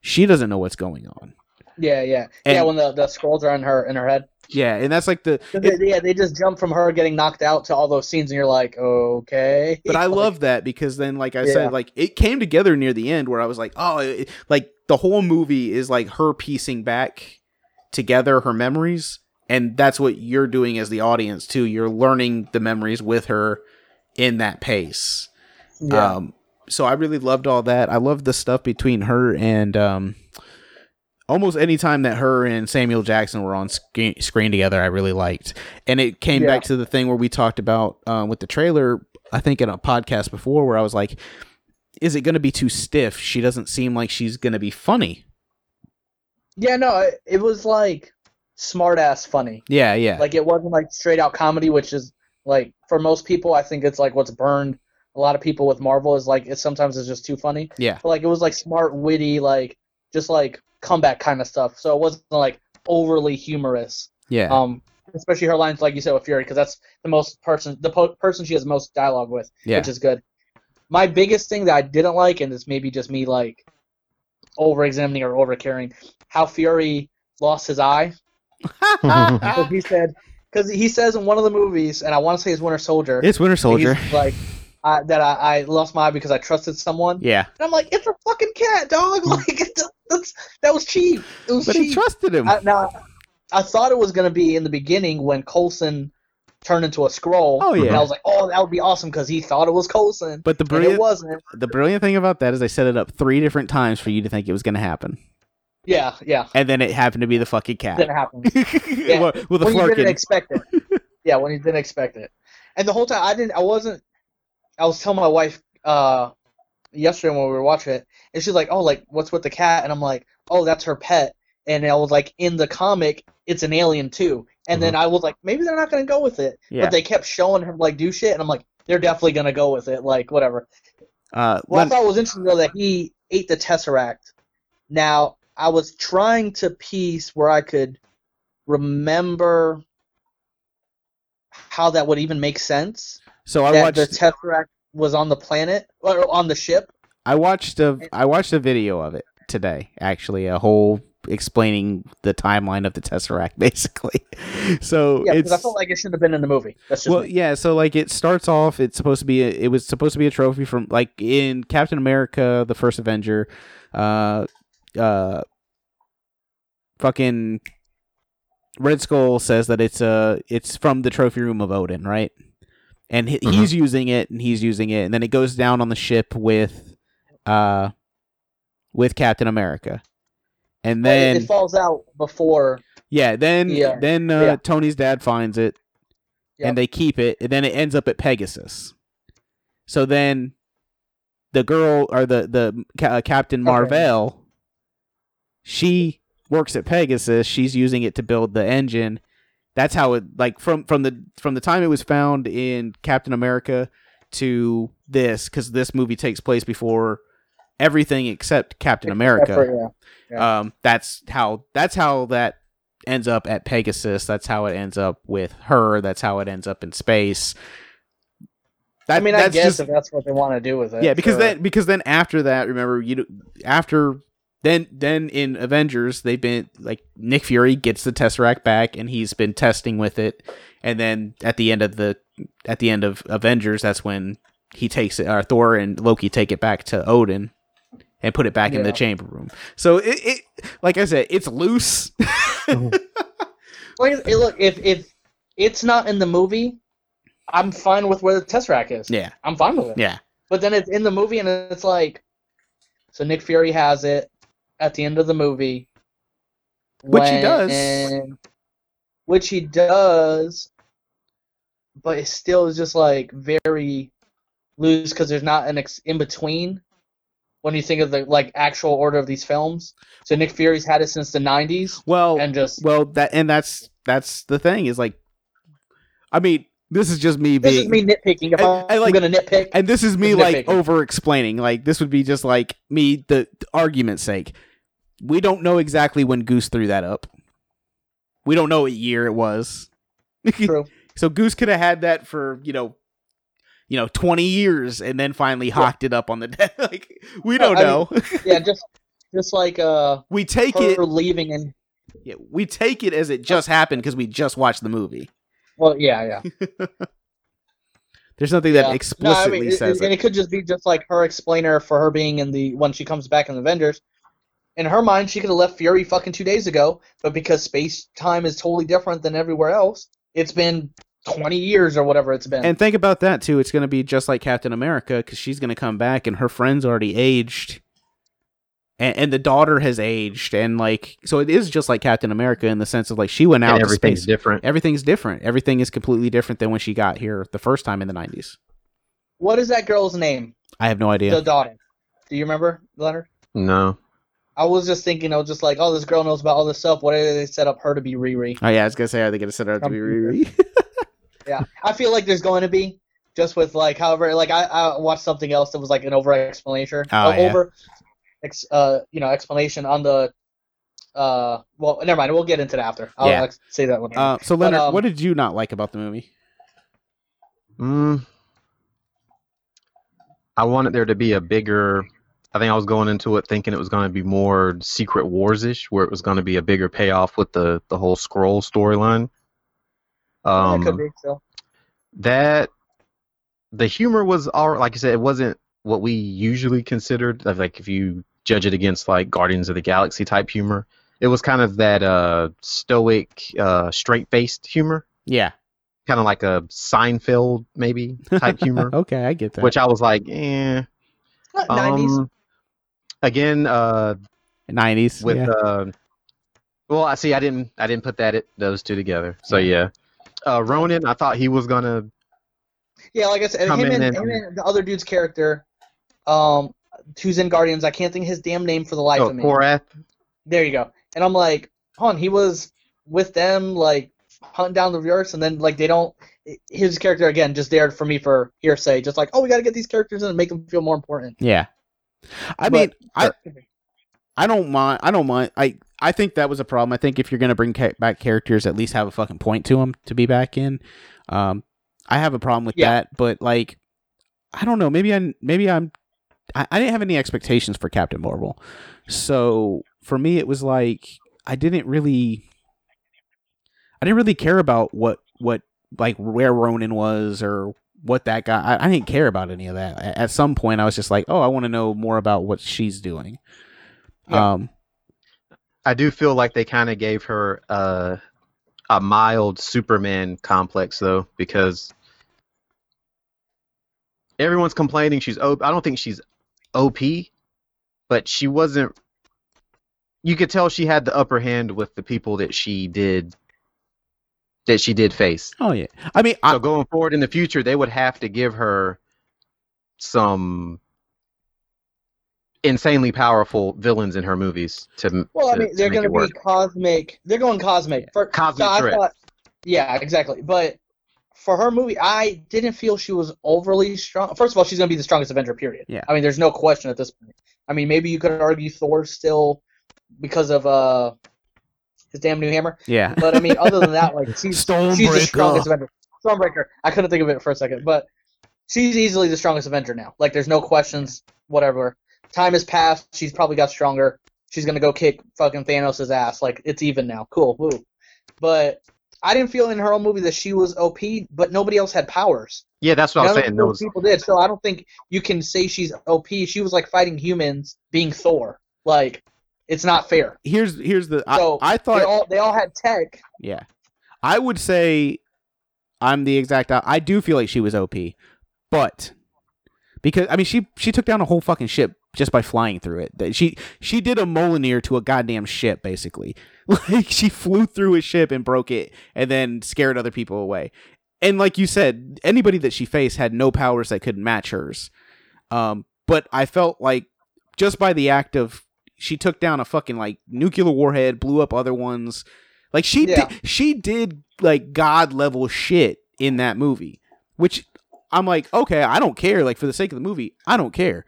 [0.00, 1.34] She doesn't know what's going on.
[1.76, 2.62] Yeah, yeah, And- yeah.
[2.62, 5.34] When the, the Skrulls are in her in her head, Yeah, and that's like the
[5.52, 8.36] it- yeah, they just jump from her getting knocked out to all those scenes, and
[8.36, 9.80] you're like, okay.
[9.86, 11.52] but I Like, love that because then, like I Yeah.
[11.52, 14.70] said, like it came together near the end where I was like, oh, it, like
[14.88, 17.38] the whole movie is like her piecing back
[17.92, 21.62] together her memories, and that's what you're doing as the audience too.
[21.64, 23.60] You're learning the memories with her
[24.16, 25.28] in that pace.
[25.80, 26.14] Yeah.
[26.14, 26.34] Um,
[26.68, 27.90] so I really loved all that.
[27.90, 30.14] I loved the stuff between her and um,
[31.28, 35.12] almost any time that her and Samuel Jackson were on screen, screen together, I really
[35.12, 35.54] liked.
[35.86, 36.48] And it came Yeah.
[36.48, 39.00] back to the thing where we talked about um, with the trailer.
[39.32, 41.18] I think in a podcast before where I was like,
[42.00, 43.18] "Is it going to be too stiff?
[43.18, 45.24] She doesn't seem like she's going to be funny."
[46.56, 48.12] yeah, no, it, it was like
[48.56, 49.62] smart ass funny.
[49.68, 52.12] Yeah, yeah, Like it wasn't like straight out comedy, which is
[52.44, 54.78] like for most people, I think it's like what's burned
[55.18, 57.68] a lot of people with Marvel is like it sometimes it's just too funny.
[57.76, 59.76] yeah, But like it was like smart, witty, like
[60.12, 61.76] just like comeback kind of stuff.
[61.78, 64.10] So it wasn't like overly humorous.
[64.30, 64.48] yeah.
[64.50, 64.80] Um,
[65.14, 68.14] especially her lines, like you said with Fury, because that's the most person, the po-
[68.20, 69.78] person she has most dialogue with, Yeah.
[69.78, 70.22] which is good.
[70.90, 73.64] My biggest thing that I didn't like, and it's maybe just me like
[74.56, 75.92] over examining or over caring,
[76.28, 77.10] how Fury
[77.40, 78.12] lost his eye.
[79.02, 80.14] Because he said,
[80.52, 82.78] because he says in one of the movies, and I want to say it's Winter
[82.78, 83.94] Soldier, it's Winter Soldier.
[83.94, 84.34] he's like
[84.84, 87.18] I, that I, I lost my eye because I trusted someone.
[87.20, 89.22] Yeah, And I'm like, it's a fucking cat, dog.
[89.26, 89.46] Like
[90.10, 91.22] that's, that was cheap.
[91.48, 91.94] It was but he cheap.
[91.94, 92.48] trusted him.
[92.48, 92.88] I, now,
[93.52, 96.10] I thought it was gonna be in the beginning when Coulson
[96.64, 97.58] turned into a Skrull.
[97.62, 97.88] Oh, yeah.
[97.88, 100.40] And I was like, oh, that would be awesome because he thought it was Coulson,
[100.44, 101.42] but the but it brilliant, wasn't.
[101.54, 104.22] the brilliant thing about that is they set it up three different times for you
[104.22, 105.18] to think it was going to happen,
[105.84, 107.98] Yeah, yeah, and then it happened to be the fucking cat.
[107.98, 108.42] didn't happen.
[109.50, 110.62] Well, a when you didn't expect it.
[111.24, 112.30] yeah, when you didn't expect it.
[112.76, 114.02] And the whole time I didn't I wasn't
[114.78, 116.30] I was telling my wife uh
[116.92, 119.84] yesterday when we were watching it and she's like, Oh, like what's with the cat?
[119.84, 121.34] And I'm like, Oh, that's her pet.
[121.66, 124.46] And I was like, in the comic, it's an alien too.
[124.68, 126.58] And then I was like, maybe they're not gonna go with it.
[126.70, 126.82] Yeah.
[126.82, 129.72] But they kept showing him like do shit and I'm like, they're definitely gonna go
[129.72, 130.66] with it, like whatever.
[131.32, 134.32] Uh, Well, I thought was interesting though that he ate the Tesseract.
[134.88, 137.98] Now, I was trying to piece where I could
[138.66, 139.82] remember
[141.50, 143.20] how that would even make sense.
[143.48, 143.96] So I watched.
[143.96, 146.92] the Tesseract was on the planet or on the ship.
[147.24, 147.98] I watched a.
[148.12, 149.90] I watched a video of it today.
[150.00, 154.24] Actually, a whole explaining the timeline of the Tesseract, basically.
[154.80, 156.76] So Yeah, it's because I felt like it should have been in the movie.
[156.88, 157.30] That's just well, me.
[157.30, 157.54] yeah.
[157.54, 158.80] So like it starts off.
[158.80, 159.42] It's supposed to be.
[159.42, 162.98] A, it was supposed to be a trophy from like in Captain America: The First
[162.98, 163.48] Avenger.
[163.94, 164.46] Uh,
[164.98, 165.42] uh,
[166.98, 167.60] fucking
[168.78, 172.32] Red Skull says that it's uh it's from the trophy room of Odin, right?
[173.10, 175.88] And he, he's using it, and he's using it, and then it goes down on
[175.88, 176.94] the ship with,
[177.46, 177.90] uh,
[178.92, 180.02] with Captain America,
[180.84, 182.80] and But it- then it, falls out before.
[183.08, 183.98] yeah, then Yeah.
[183.98, 184.56] then uh, Yeah.
[184.56, 185.78] Tony's dad finds it,
[186.58, 186.68] Yep.
[186.68, 188.92] and they keep it, and then it ends up at Pegasus.
[189.86, 190.52] So then,
[191.52, 193.70] the girl or the the uh, Captain Okay.
[193.70, 194.44] Marvel,
[195.62, 197.46] she works at Pegasus.
[197.46, 199.20] She's using it to build the engine.
[199.78, 203.32] That's how it like from from the from the time it was found in Captain
[203.32, 203.88] America
[204.32, 207.20] to this because this movie takes place before
[207.78, 209.88] everything except Captain America Separate, yeah.
[210.32, 210.58] Yeah.
[210.58, 212.56] um that's how that's how that
[213.06, 216.66] ends up at pegasus that's how it ends up with her that's how it ends
[216.66, 217.54] up in space
[219.06, 221.04] that, I mean, I guess just- if that's what they want to do with it.
[221.04, 221.38] yeah because sure.
[221.38, 223.24] then because then after that remember you
[223.64, 224.20] after
[224.62, 229.32] then then in avengers they've been like nick fury gets the tesseract back and he's
[229.32, 230.42] been testing with it.
[230.82, 232.16] And then at the end of the
[232.64, 234.38] at the end of avengers that's when
[234.74, 237.50] he takes it or thor and loki take it back to odin
[238.22, 239.48] and put it back in the chamber room.
[239.76, 240.40] So it, it
[240.82, 242.12] like i said it's loose.
[242.68, 242.90] Oh.
[243.98, 245.12] Like, hey, look, if if
[245.56, 246.78] it's not in the movie,
[247.48, 249.10] I'm fine with where the Tesseract is.
[249.10, 249.98] Yeah, I'm fine with it.
[249.98, 252.22] yeah, But then it's in the movie, and it's like,
[253.10, 254.30] so Nick Fury has it
[254.80, 255.88] at the end of the movie,
[257.04, 257.70] Which he does.
[257.70, 258.38] when-
[259.26, 260.70] Which he does,
[262.02, 264.10] but it still is just like very
[264.78, 266.80] loose because there's not an ex- in between
[267.62, 269.94] when you think of the like actual order of these films.
[270.24, 273.90] So Nick Fury's had it since the '90s, Well, and just well, that and that's
[274.06, 275.14] that's the thing is like,
[276.32, 277.74] I mean, this is just me being.
[277.74, 278.52] this is me nitpicking.
[278.54, 281.58] If I- I'm, like- gonna nitpick, and this is me like over explaining.
[281.58, 284.54] Like this would be just like me the, the argument's sake.
[285.22, 287.26] We don't know exactly when Goose threw that up.
[288.46, 289.90] We don't know what year it was.
[290.52, 290.84] True.
[291.16, 292.96] so Goose could have had that for you know,
[293.88, 296.74] you know, twenty years, and then finally hawked it up on the deck.
[296.78, 298.08] like we don't I know.
[298.44, 298.84] yeah, just
[299.34, 300.98] just like uh, we take it.
[301.00, 301.74] leaving and
[302.22, 305.28] yeah, we take it as it just happened because we just watched the movie.
[305.76, 306.40] well, yeah,
[306.78, 306.86] yeah.
[308.38, 308.82] There's nothing Yeah.
[308.82, 310.14] that No, I explicitly mean, it- says and it.
[310.14, 313.04] it could just be just like her explainer for her being in the when she
[313.04, 314.00] comes back in the Avengers.
[314.78, 318.06] In her mind, she could have left Fury fucking two days ago, but because space
[318.16, 320.90] time is totally different than everywhere else, it's been
[321.26, 322.64] twenty years or whatever it's been.
[322.64, 323.58] And think about that too.
[323.58, 326.36] It's going to be just like Captain America because she's going to come back and
[326.36, 327.82] her friend's already aged,
[329.00, 332.68] and, and the daughter has aged, and like so it is just like Captain America
[332.68, 334.26] in the sense of like she went out and to everything's space.
[334.26, 334.64] different.
[334.64, 335.42] Everything's different.
[335.42, 338.56] Everything is completely different than when she got here the first time in the '90s.
[339.38, 340.54] what is that girl's name?
[340.78, 341.32] I have no idea.
[341.32, 341.74] The daughter.
[342.30, 343.26] Do you remember, Leonard?
[343.54, 343.98] No,
[344.58, 346.78] I was just thinking, I was just like, oh, this girl knows about all this
[346.78, 347.00] stuff.
[347.00, 348.58] What did they set up her to be Riri?
[348.60, 350.66] oh yeah, I was gonna say are they gonna set her up to be Riri?
[351.46, 353.00] Yeah, I feel like there's going to be
[353.36, 356.32] just with like, however, like I, I watched something else that was like an over
[356.32, 357.46] explanation, Oh, yeah.
[357.46, 357.72] over,
[358.44, 360.30] ex, uh, you know, explanation on the,
[361.14, 362.34] uh, well, never mind.
[362.34, 363.10] We'll get into that after.
[363.16, 363.44] I'll Yeah.
[363.44, 364.12] ex- say that one.
[364.14, 366.32] uh, so But, Leonard, um, what did you not like about the movie?
[367.78, 368.26] mm,
[370.56, 372.04] I wanted there to be a bigger.
[372.54, 375.26] I think I was going into it thinking it was going to be more Secret
[375.26, 378.16] Wars ish, where it was going to be a bigger payoff with the the whole
[378.16, 379.28] Skrull storyline.
[380.44, 381.42] Um, it be still.
[382.20, 382.70] that
[383.72, 387.44] the humor was all like I said, it wasn't what we usually considered.
[387.44, 390.86] Like if you judge it against like Guardians of the Galaxy type humor,
[391.20, 395.50] it was kind of that uh, stoic, uh, straight faced humor, Yeah.
[396.06, 399.62] kind of like a Seinfeld maybe type humor, okay, I get that.
[399.64, 400.82] which I was like, eh.
[401.68, 402.10] Nineties.
[402.18, 402.30] Um,
[403.22, 404.14] again, uh,
[404.70, 405.24] '90s.
[405.24, 405.50] with yeah.
[405.50, 405.84] uh,
[406.88, 407.34] well, I see.
[407.34, 407.70] I didn't.
[407.78, 409.36] I didn't put that it, those two together.
[409.44, 409.90] So yeah,
[410.46, 411.06] uh, Ronan.
[411.06, 412.04] I thought he was gonna
[413.12, 415.64] yeah, like I said, him and, and- him and the other dude's character,
[416.26, 416.72] um,
[417.20, 417.84] who's in Guardians.
[417.84, 419.42] I can't think of his damn name for the life oh, of me.
[419.42, 419.82] Korath.
[420.46, 420.90] There you go.
[421.14, 422.72] And I'm like, hon, he was
[423.06, 424.10] with them, like
[424.42, 426.14] hunting down the Earths, and then like they don't.
[426.70, 429.62] His character again just there for me for hearsay, just like, oh, we got to
[429.62, 431.36] get these characters in and make them feel more important.
[431.40, 431.66] yeah.
[432.58, 433.30] I But- mean, I
[434.36, 435.00] I don't mind.
[435.02, 435.50] I don't mind.
[435.56, 436.92] I I think that was a problem.
[436.92, 439.64] I think if you're gonna bring ca- back characters, at least have a fucking point
[439.66, 440.80] to them to be back in.
[441.28, 441.64] Um,
[442.08, 442.90] I have a problem with Yeah.
[442.90, 443.78] that, but like,
[444.54, 444.90] I don't know.
[444.90, 445.92] Maybe I maybe I'm.
[446.54, 448.58] I, I didn't have any expectations for Captain Marvel,
[449.08, 451.06] so for me it was like
[451.46, 452.44] I didn't really.
[454.00, 455.62] I didn't really care about what what
[455.98, 458.60] like where Ronan was or what that guy.
[458.60, 459.98] I, I didn't care about any of that.
[459.98, 462.44] A- At some point, I was just like, oh, I want to know more about
[462.44, 463.38] what she's doing.
[464.28, 464.52] Yeah.
[464.52, 464.68] Um,
[465.84, 468.16] I do feel like they kind of gave her uh,
[468.90, 471.92] a mild Superman complex though, because
[474.38, 475.62] everyone's complaining she's OP.
[475.62, 476.20] I don't think she's
[476.74, 476.98] OP,
[478.08, 478.98] but she wasn't.
[480.22, 483.34] You could tell she had the upper hand with the people that she did
[484.68, 485.50] that she did face.
[485.60, 485.86] oh yeah.
[486.14, 489.00] I mean, I, So going forward in the future, they would have to give her
[489.98, 490.80] some
[492.62, 495.28] insanely powerful villains in her movies to.
[495.34, 496.32] Well, I mean, they're make going it to work.
[496.32, 497.20] be cosmic.
[497.24, 498.08] They're going cosmic.
[498.12, 499.12] For, Cosmic so I thought-
[499.64, 500.40] yeah, exactly.
[500.42, 500.76] But
[501.34, 504.34] for her movie, I didn't feel she was overly strong.
[504.34, 505.54] First of all, she's going to be the strongest Avenger.
[505.54, 505.84] Period.
[505.88, 506.02] Yeah.
[506.08, 507.34] I mean, there's no question at this point.
[507.68, 509.62] I mean, maybe you could argue Thor still
[510.20, 511.14] because of uh
[512.12, 512.78] his damn new hammer.
[512.86, 513.14] yeah.
[513.16, 515.20] But I mean, other than that, like she's she's the Stonebreaker.
[515.20, 515.88] strongest Avenger.
[516.24, 516.64] Stormbreaker.
[516.82, 518.06] I couldn't think of it for a second, but
[518.68, 520.14] she's easily the strongest Avenger now.
[520.18, 521.22] Like, there's no questions.
[521.46, 521.96] Whatever.
[522.32, 523.14] Time has passed.
[523.14, 524.18] She's probably got stronger.
[524.50, 526.42] She's gonna go kick fucking Thanos' ass.
[526.42, 527.26] Like, it's even now.
[527.30, 527.56] Cool.
[527.58, 527.84] Woo.
[528.40, 528.82] But
[529.22, 530.98] I didn't feel in her own movie that she was OP,
[531.30, 532.64] but nobody else had powers.
[532.80, 533.56] Yeah, that's what I None was saying.
[533.56, 534.20] There those was people did.
[534.22, 536.28] So I don't think you can say she's OP.
[536.28, 538.60] She was like fighting humans, being Thor.
[538.84, 539.22] Like,
[539.68, 540.38] it's not fair.
[540.44, 541.22] Here's here's the.
[541.26, 543.20] I, So I They thought all they all had tech.
[543.40, 543.60] yeah.
[544.22, 545.18] I would say
[546.00, 546.72] I'm the exact.
[546.72, 547.94] I do feel like she was OP,
[548.70, 549.12] but
[550.02, 553.00] because I mean she she took down a whole fucking ship just by flying through
[553.00, 553.16] it.
[553.18, 556.34] That She she did a Mjolnir to a goddamn ship basically.
[556.90, 560.70] Like she flew through a ship and broke it, and then scared other people away.
[561.22, 564.90] And like you said, anybody that she faced had no powers that could match hers.
[565.50, 567.06] Um, but I felt like
[567.56, 568.64] just by the act of
[568.98, 572.24] she took down a fucking like nuclear warhead, blew up other ones.
[572.72, 573.26] Like she Yeah.
[573.28, 577.00] did, she did like god level shit in that movie,
[577.36, 577.64] which
[578.10, 579.44] I'm like, okay, I don't care.
[579.44, 581.04] Like for the sake of the movie, I don't care.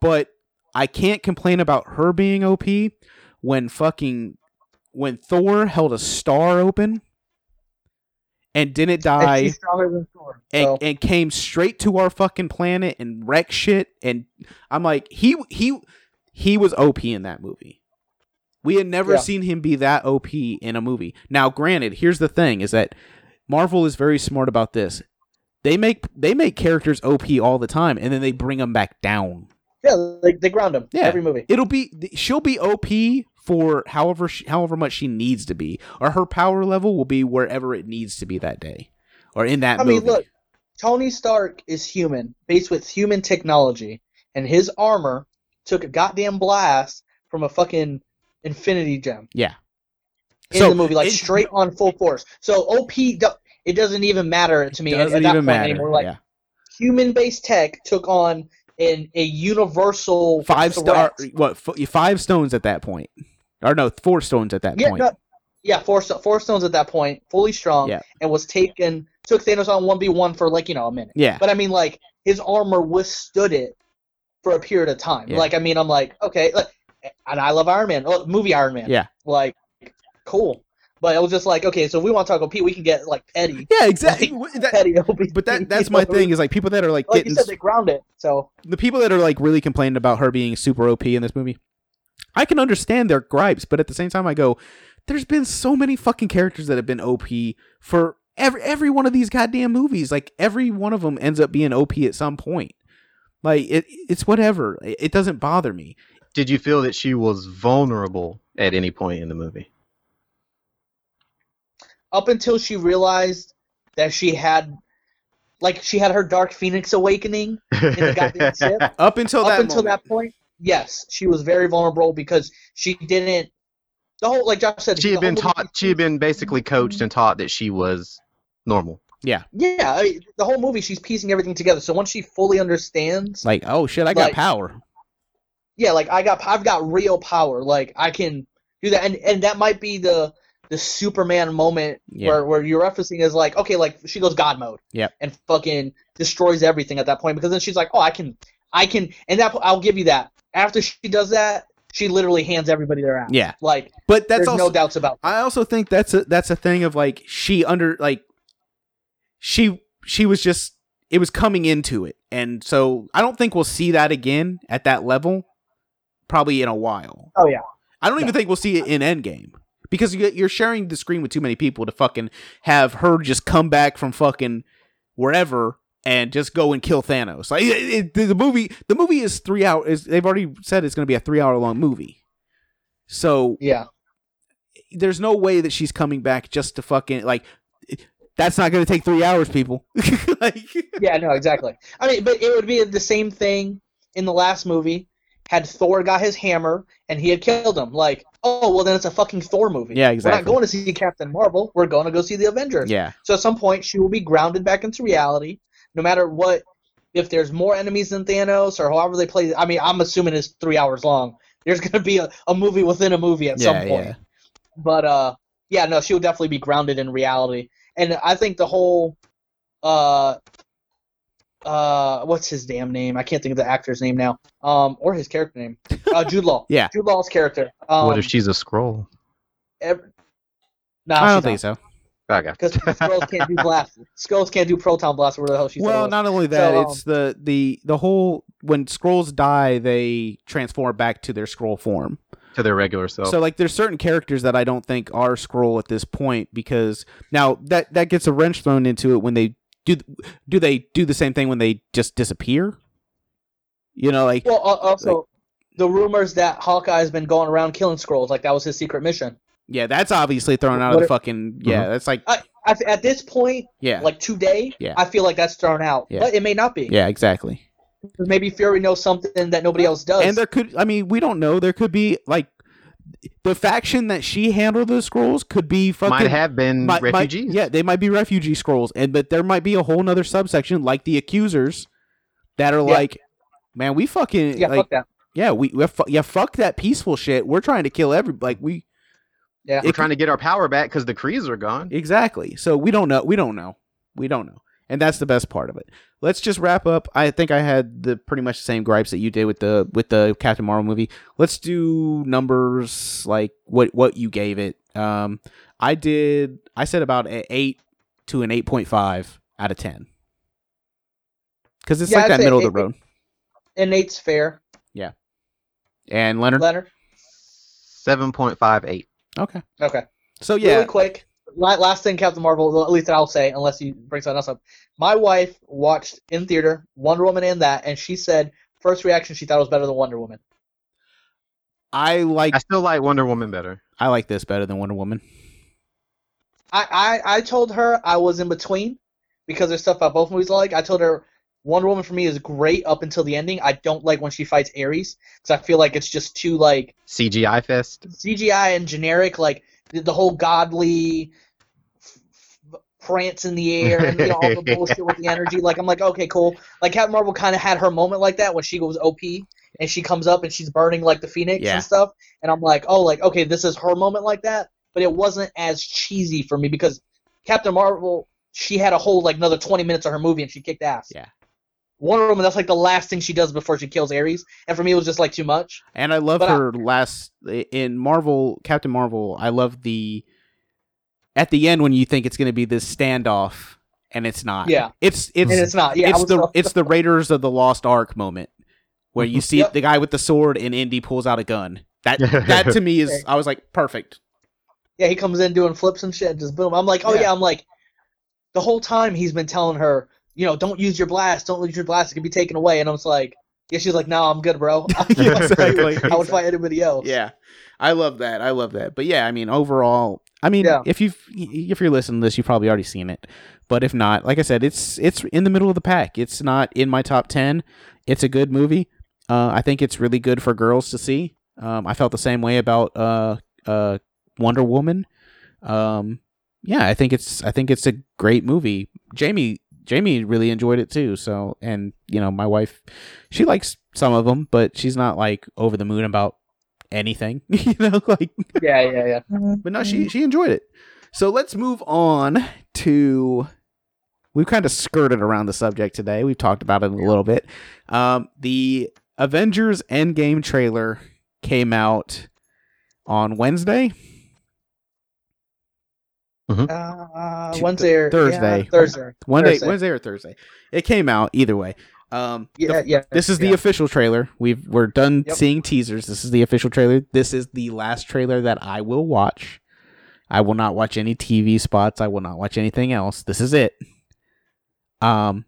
[0.00, 0.28] But
[0.74, 2.64] I can't complain about her being OP
[3.40, 4.38] when fucking
[4.92, 7.02] when Thor held a star open
[8.54, 9.48] and didn't die
[9.88, 10.42] than Thor.
[10.52, 14.26] and, So, and came straight to our fucking planet and wrecked shit and
[14.70, 15.78] I'm like he he
[16.32, 17.80] he was OP in that movie.
[18.64, 19.18] We had never Yeah.
[19.18, 21.14] seen him be that OP in a movie.
[21.28, 22.94] Now granted, here's the thing is that
[23.48, 25.02] Marvel is very smart about this.
[25.64, 29.00] They make they make characters OP all the time and then they bring them back
[29.00, 29.48] down.
[29.84, 31.06] yeah, like they ground them Yeah.
[31.06, 31.44] every movie.
[31.48, 36.12] It'll be she'll be OP for however she, however much she needs to be or
[36.12, 38.90] her power level will be wherever it needs to be that day
[39.34, 39.98] or in that I movie.
[39.98, 40.26] mean, look,
[40.80, 44.00] Tony Stark is human, based with human technology,
[44.36, 45.26] and his armor
[45.64, 48.00] took a goddamn blast from a fucking
[48.44, 49.54] Infinity Gem yeah.
[50.50, 52.24] in So, the movie, like straight on full force.
[52.40, 55.70] So OP, it doesn't even matter to me doesn't at that even point matter.
[55.70, 55.90] anymore.
[55.90, 56.16] Like yeah.
[56.78, 58.48] human-based tech took on
[58.78, 63.08] an a universal five star what f- five stones at that point
[63.62, 65.12] or no four stones at that Yeah, point no,
[65.62, 68.00] yeah, four four stones at that point, fully strong, Yeah.
[68.20, 71.12] and was taken took Thanos on one v one for like you know a minute.
[71.14, 73.76] yeah But I mean, like his armor withstood it
[74.42, 75.28] for a period of time.
[75.28, 75.38] Yeah.
[75.38, 76.66] Like I mean, I'm like okay, like,
[77.26, 78.88] and I love Iron Man, oh, movie Iron Man.
[78.90, 79.06] Yeah.
[79.24, 79.56] like
[80.24, 80.64] cool.
[81.00, 82.84] But it was just like okay, so if we want to talk OP, we can
[82.84, 84.92] get like petty, yeah exactly W- that- petty
[85.34, 86.12] but that that's my know?
[86.14, 88.02] thing is like people that are like, Like getting you said, they ground it.
[88.18, 91.34] So the people that are like really complaining about her being super OP in this
[91.34, 91.58] movie
[92.36, 94.58] I can understand their gripes but at the same time I go
[95.08, 97.24] there's been so many fucking characters that have been OP
[97.80, 101.50] for every every one of these goddamn movies like every one of them ends up
[101.50, 102.72] being OP at some point
[103.42, 105.96] like it it's whatever it, it doesn't bother me
[106.34, 109.72] Did you feel that she was vulnerable at any point in the movie?
[112.12, 113.54] up until she realized
[113.96, 114.76] that she had,
[115.60, 118.80] like, she had her Dark Phoenix awakening the goddamn ship?
[118.98, 120.02] up until up that until moment.
[120.02, 123.50] that point, yes, she was very vulnerable because she didn't.
[124.20, 125.76] The whole, like Josh said, she had been whole movie- taught.
[125.76, 126.74] She had been basically mm-hmm.
[126.74, 128.20] coached and taught that she was
[128.66, 129.00] normal.
[129.24, 131.80] Yeah, I- the whole movie, she's piecing everything together.
[131.80, 134.74] So once she fully understands, like oh shit I got Like- power
[135.76, 137.62] yeah, like I got, I've got real power.
[137.62, 138.46] Like I can
[138.82, 140.32] do that, and and that might be the
[140.68, 142.28] the Superman moment Yeah.
[142.28, 145.08] where where you're referencing is like, okay, like she goes God mode, Yeah.
[145.20, 148.36] and fucking destroys everything at that point because then she's like, oh, I can,
[148.72, 150.30] I can, and that I'll give you that.
[150.54, 153.30] After she does that, she literally hands everybody their ass.
[153.32, 153.54] Yeah.
[153.62, 155.18] like but that's there's also no doubts about.
[155.22, 158.22] I also think that's a that's a thing of like she under like
[159.44, 160.76] she she was just
[161.10, 162.16] it was coming into it.
[162.30, 165.44] And so I don't think we'll see that again at that level
[166.28, 167.32] probably in a while.
[167.36, 167.58] Oh yeah.
[168.00, 169.50] I don't even think we'll see it in Endgame
[169.90, 172.30] because you- you're sharing the screen with too many people to fucking
[172.62, 174.62] have her just come back from fucking
[175.16, 175.76] wherever
[176.06, 177.50] and just go and kill Thanos.
[177.50, 180.04] Like it, it- the movie, the movie is three hours.
[180.04, 182.24] They've already said it's going to be a three hour long movie.
[183.08, 183.86] So Yeah.
[184.92, 187.44] there's no way that she's coming back just to fucking like.
[188.36, 189.84] That's not going to take three hours, people.
[190.40, 190.58] like,
[191.00, 191.76] Yeah, no, exactly.
[192.00, 193.80] I mean, but it would be the same thing
[194.14, 195.08] in the last movie.
[195.48, 199.04] Had Thor got his hammer and he had killed him, like, oh well, then it's
[199.04, 199.94] a fucking Thor movie.
[199.94, 200.38] Yeah, exactly.
[200.38, 201.72] We're not going to see Captain Marvel.
[201.74, 202.90] We're going to go see the Avengers.
[202.90, 205.58] yeah, So at some point, she will be grounded back into reality,
[205.94, 206.62] no matter what.
[207.12, 210.54] If there's more enemies than Thanos or however they play, I mean, I'm assuming it's
[210.58, 211.36] three hours long.
[211.66, 214.06] There's going to be a, a movie within a movie at some point.
[214.06, 214.14] yeah.
[214.78, 215.34] But uh,
[215.68, 219.16] yeah, no, she will definitely be grounded in reality, and I think the whole
[219.82, 220.36] uh,
[221.64, 223.16] uh, what's his damn name?
[223.16, 225.76] I can't think of the actor's name now, um, or his character name.
[226.12, 226.66] Uh, Jude Law.
[226.68, 226.88] Yeah.
[226.92, 227.70] Jude Law's character.
[227.88, 229.06] Um, what if she's a Skrull?
[229.80, 230.02] ev-
[231.06, 231.76] Nah, I don't think so.
[232.30, 232.52] Okay.
[232.52, 233.98] Because Skrulls can't do blast.
[234.16, 235.36] Skrulls can't do proton blast.
[235.38, 238.44] Where the hell she well, not only that, So, um, it's the the the whole
[238.62, 242.18] when Skrulls die, they transform back to their Skrull form.
[242.54, 243.28] To their regular self.
[243.28, 247.04] So like there's certain characters that I don't think are Skrull at this point because
[247.30, 249.96] now that that gets a wrench thrown into it when they do
[250.48, 252.76] do they do the same thing when they just disappear?
[253.94, 255.28] You know, like Well, al- also
[255.76, 259.36] the rumors that Hawkeye's been going around killing Skrulls like that was his secret mission.
[259.68, 261.82] yeah, that's obviously thrown out of the if- fucking yeah.
[261.82, 261.90] Mm-hmm.
[261.92, 262.42] That's like I,
[262.86, 264.00] at this point, Yeah.
[264.02, 264.94] like today, Yeah.
[264.96, 266.06] I feel like that's thrown out.
[266.10, 266.20] Yeah.
[266.20, 266.88] But it may not be.
[266.92, 267.62] yeah, exactly.
[268.18, 270.24] Maybe Fury knows something that nobody else does.
[270.24, 271.60] And there could, I mean, we don't know.
[271.60, 272.48] There could be like
[273.44, 277.12] the faction that she handled the Skrulls could be fucking Might have been might- might-
[277.12, 277.54] refugees.
[277.54, 280.82] yeah, they might be refugee Skrulls, and but there might be a whole nother subsection
[280.82, 281.86] like the accusers
[282.56, 282.94] that are Yeah.
[282.94, 283.18] like,
[283.74, 285.06] man, we fucking yeah, like, fuck that.
[285.34, 287.46] yeah, we, we fu- yeah, fuck that peaceful shit.
[287.46, 288.84] We're trying to kill every like we
[289.64, 289.80] Yeah.
[289.84, 291.88] We're it trying to get our power back because the Krees are gone.
[291.92, 292.56] exactly.
[292.56, 293.22] So we don't know.
[293.22, 293.76] We don't know.
[294.16, 294.61] We don't know.
[294.88, 295.88] And that's the best part of it.
[296.20, 297.08] Let's just wrap up.
[297.14, 299.88] I think I had the pretty much the same gripes that you did with the
[299.92, 301.08] with the Captain Marvel movie.
[301.38, 304.76] Let's do numbers like what what you gave it.
[304.94, 305.40] Um,
[305.80, 306.58] I did.
[306.76, 307.80] I said about an eight
[308.26, 310.06] to an eight point five out of ten.
[311.80, 312.94] Because it's Yeah, like I'd that say middle of the road.
[313.76, 314.60] And Nate's fair.
[314.92, 315.12] Yeah.
[316.10, 316.60] And Leonard.
[316.60, 316.90] Leonard.
[317.16, 319.08] Seven point five eight.
[319.38, 319.62] Okay.
[319.80, 320.02] Okay.
[320.40, 321.26] So yeah, Really quick.
[321.56, 322.82] La- Last thing, Captain Marvel.
[322.84, 324.60] At least I'll say, unless you bring something else up.
[324.98, 329.46] My wife watched in theater Wonder Woman and that, and she said first reaction she
[329.46, 330.38] thought it was better than Wonder Woman.
[331.92, 333.82] I like I still like Wonder Woman better.
[333.98, 335.20] I like this better than Wonder Woman.
[336.72, 338.98] I, I, I told her I was in between
[339.46, 340.72] because there's stuff about both movies I like.
[340.72, 341.26] I told her
[341.64, 343.60] Wonder Woman for me is great up until the ending.
[343.60, 346.96] I don't like when she fights Ares because I feel like it's just too like
[347.06, 348.08] CGI fest.
[348.08, 349.38] CGI and generic.
[349.38, 351.30] Like the, the whole godly
[353.00, 355.60] prance in the air and you know all the bullshit with the energy.
[355.60, 356.56] Like I'm like okay cool.
[356.80, 359.18] Like Captain Marvel kind of had her moment like that when she goes OP
[359.80, 361.74] and she comes up and she's burning like the Phoenix Yeah.
[361.74, 362.10] and stuff.
[362.42, 364.68] And I'm like oh like okay this is her moment like that.
[364.94, 367.00] But it wasn't as cheesy for me because
[367.46, 370.60] Captain Marvel she had a whole like another 20 minutes of her movie and she
[370.60, 371.10] kicked ass.
[371.14, 371.26] Yeah.
[372.02, 374.82] Wonder Woman, that's like the last thing she does before she kills Ares, and for
[374.82, 375.82] me, it was just like too much.
[375.94, 377.30] And I love But I- her last
[377.70, 379.36] in Marvel, Captain Marvel.
[379.38, 380.24] I love the
[381.36, 383.76] at the end when you think it's going to be this standoff,
[384.10, 384.68] and it's not.
[384.68, 384.90] Yeah.
[385.00, 385.96] it's it's and it's not.
[385.96, 388.50] Yeah, it's the so- it's the Raiders of the Lost Ark moment
[389.12, 389.72] where you see Yep.
[389.72, 391.80] the guy with the sword and Indy pulls out a gun.
[392.04, 394.18] That that to me is I was like perfect.
[394.98, 396.74] yeah, he comes in doing flips and shit, and just boom.
[396.74, 397.20] I'm like, oh Yeah.
[397.22, 397.32] yeah.
[397.32, 397.64] I'm like,
[398.54, 401.76] the whole time he's been telling her, you know, don't use your blast, don't use
[401.76, 402.80] your blast, it can be taken away.
[402.80, 403.34] And I was like,
[403.70, 404.86] yeah, she's like, no, I'm good, bro.
[405.16, 405.98] Yeah, exactly.
[406.10, 407.06] I would fight anybody else.
[407.06, 407.30] Yeah,
[407.80, 408.40] I love that.
[408.40, 408.94] I love that.
[408.94, 410.82] But yeah, I mean, overall, I mean, Yeah.
[410.86, 413.26] if you've if you're listening to this, you've probably already seen it.
[413.68, 416.18] But if not, like I said, it's it's in the middle of the pack.
[416.18, 417.62] It's not in my top ten.
[418.06, 418.88] It's a good movie.
[419.28, 421.36] Uh, I think it's really good for girls to see.
[421.56, 423.98] Um, I felt the same way about uh, uh,
[424.38, 425.06] Wonder Woman.
[425.62, 426.18] Um,
[426.62, 428.90] yeah, I think it's I think it's a great movie.
[429.14, 431.16] Jamie Jamie really enjoyed it too.
[431.16, 432.82] So, and you know, my wife,
[433.30, 436.36] she likes some of them, but she's not like over the moon about
[436.90, 437.42] anything.
[437.48, 438.30] you know, like
[438.62, 439.20] yeah, yeah, yeah.
[439.62, 440.62] but no, she she enjoyed it.
[441.12, 443.48] So let's move on to.
[444.34, 446.24] We've kind of skirted around the subject today.
[446.24, 447.44] We've talked about it a little bit.
[447.90, 451.00] Um, the Avengers Endgame trailer
[451.42, 452.28] came out
[453.06, 453.92] on Wednesday.
[456.48, 458.58] Uh, Tu- Wednesday or Thursday.
[458.58, 459.12] yeah, Thursday.
[459.26, 459.66] Wednesday, Thursday.
[459.66, 460.36] Wednesday or Thursday.
[460.72, 461.74] It came out either way.
[462.10, 463.02] Um, the Yeah, yeah.
[463.10, 463.54] This is the yeah.
[463.54, 464.28] official trailer.
[464.38, 465.36] We've we're done Yep.
[465.36, 466.06] seeing teasers.
[466.06, 467.02] This is the official trailer.
[467.12, 469.60] This is the last trailer that I will watch.
[470.28, 472.00] I will not watch any TV spots.
[472.02, 473.22] I will not watch anything else.
[473.22, 473.74] This is it.
[475.00, 475.46] Um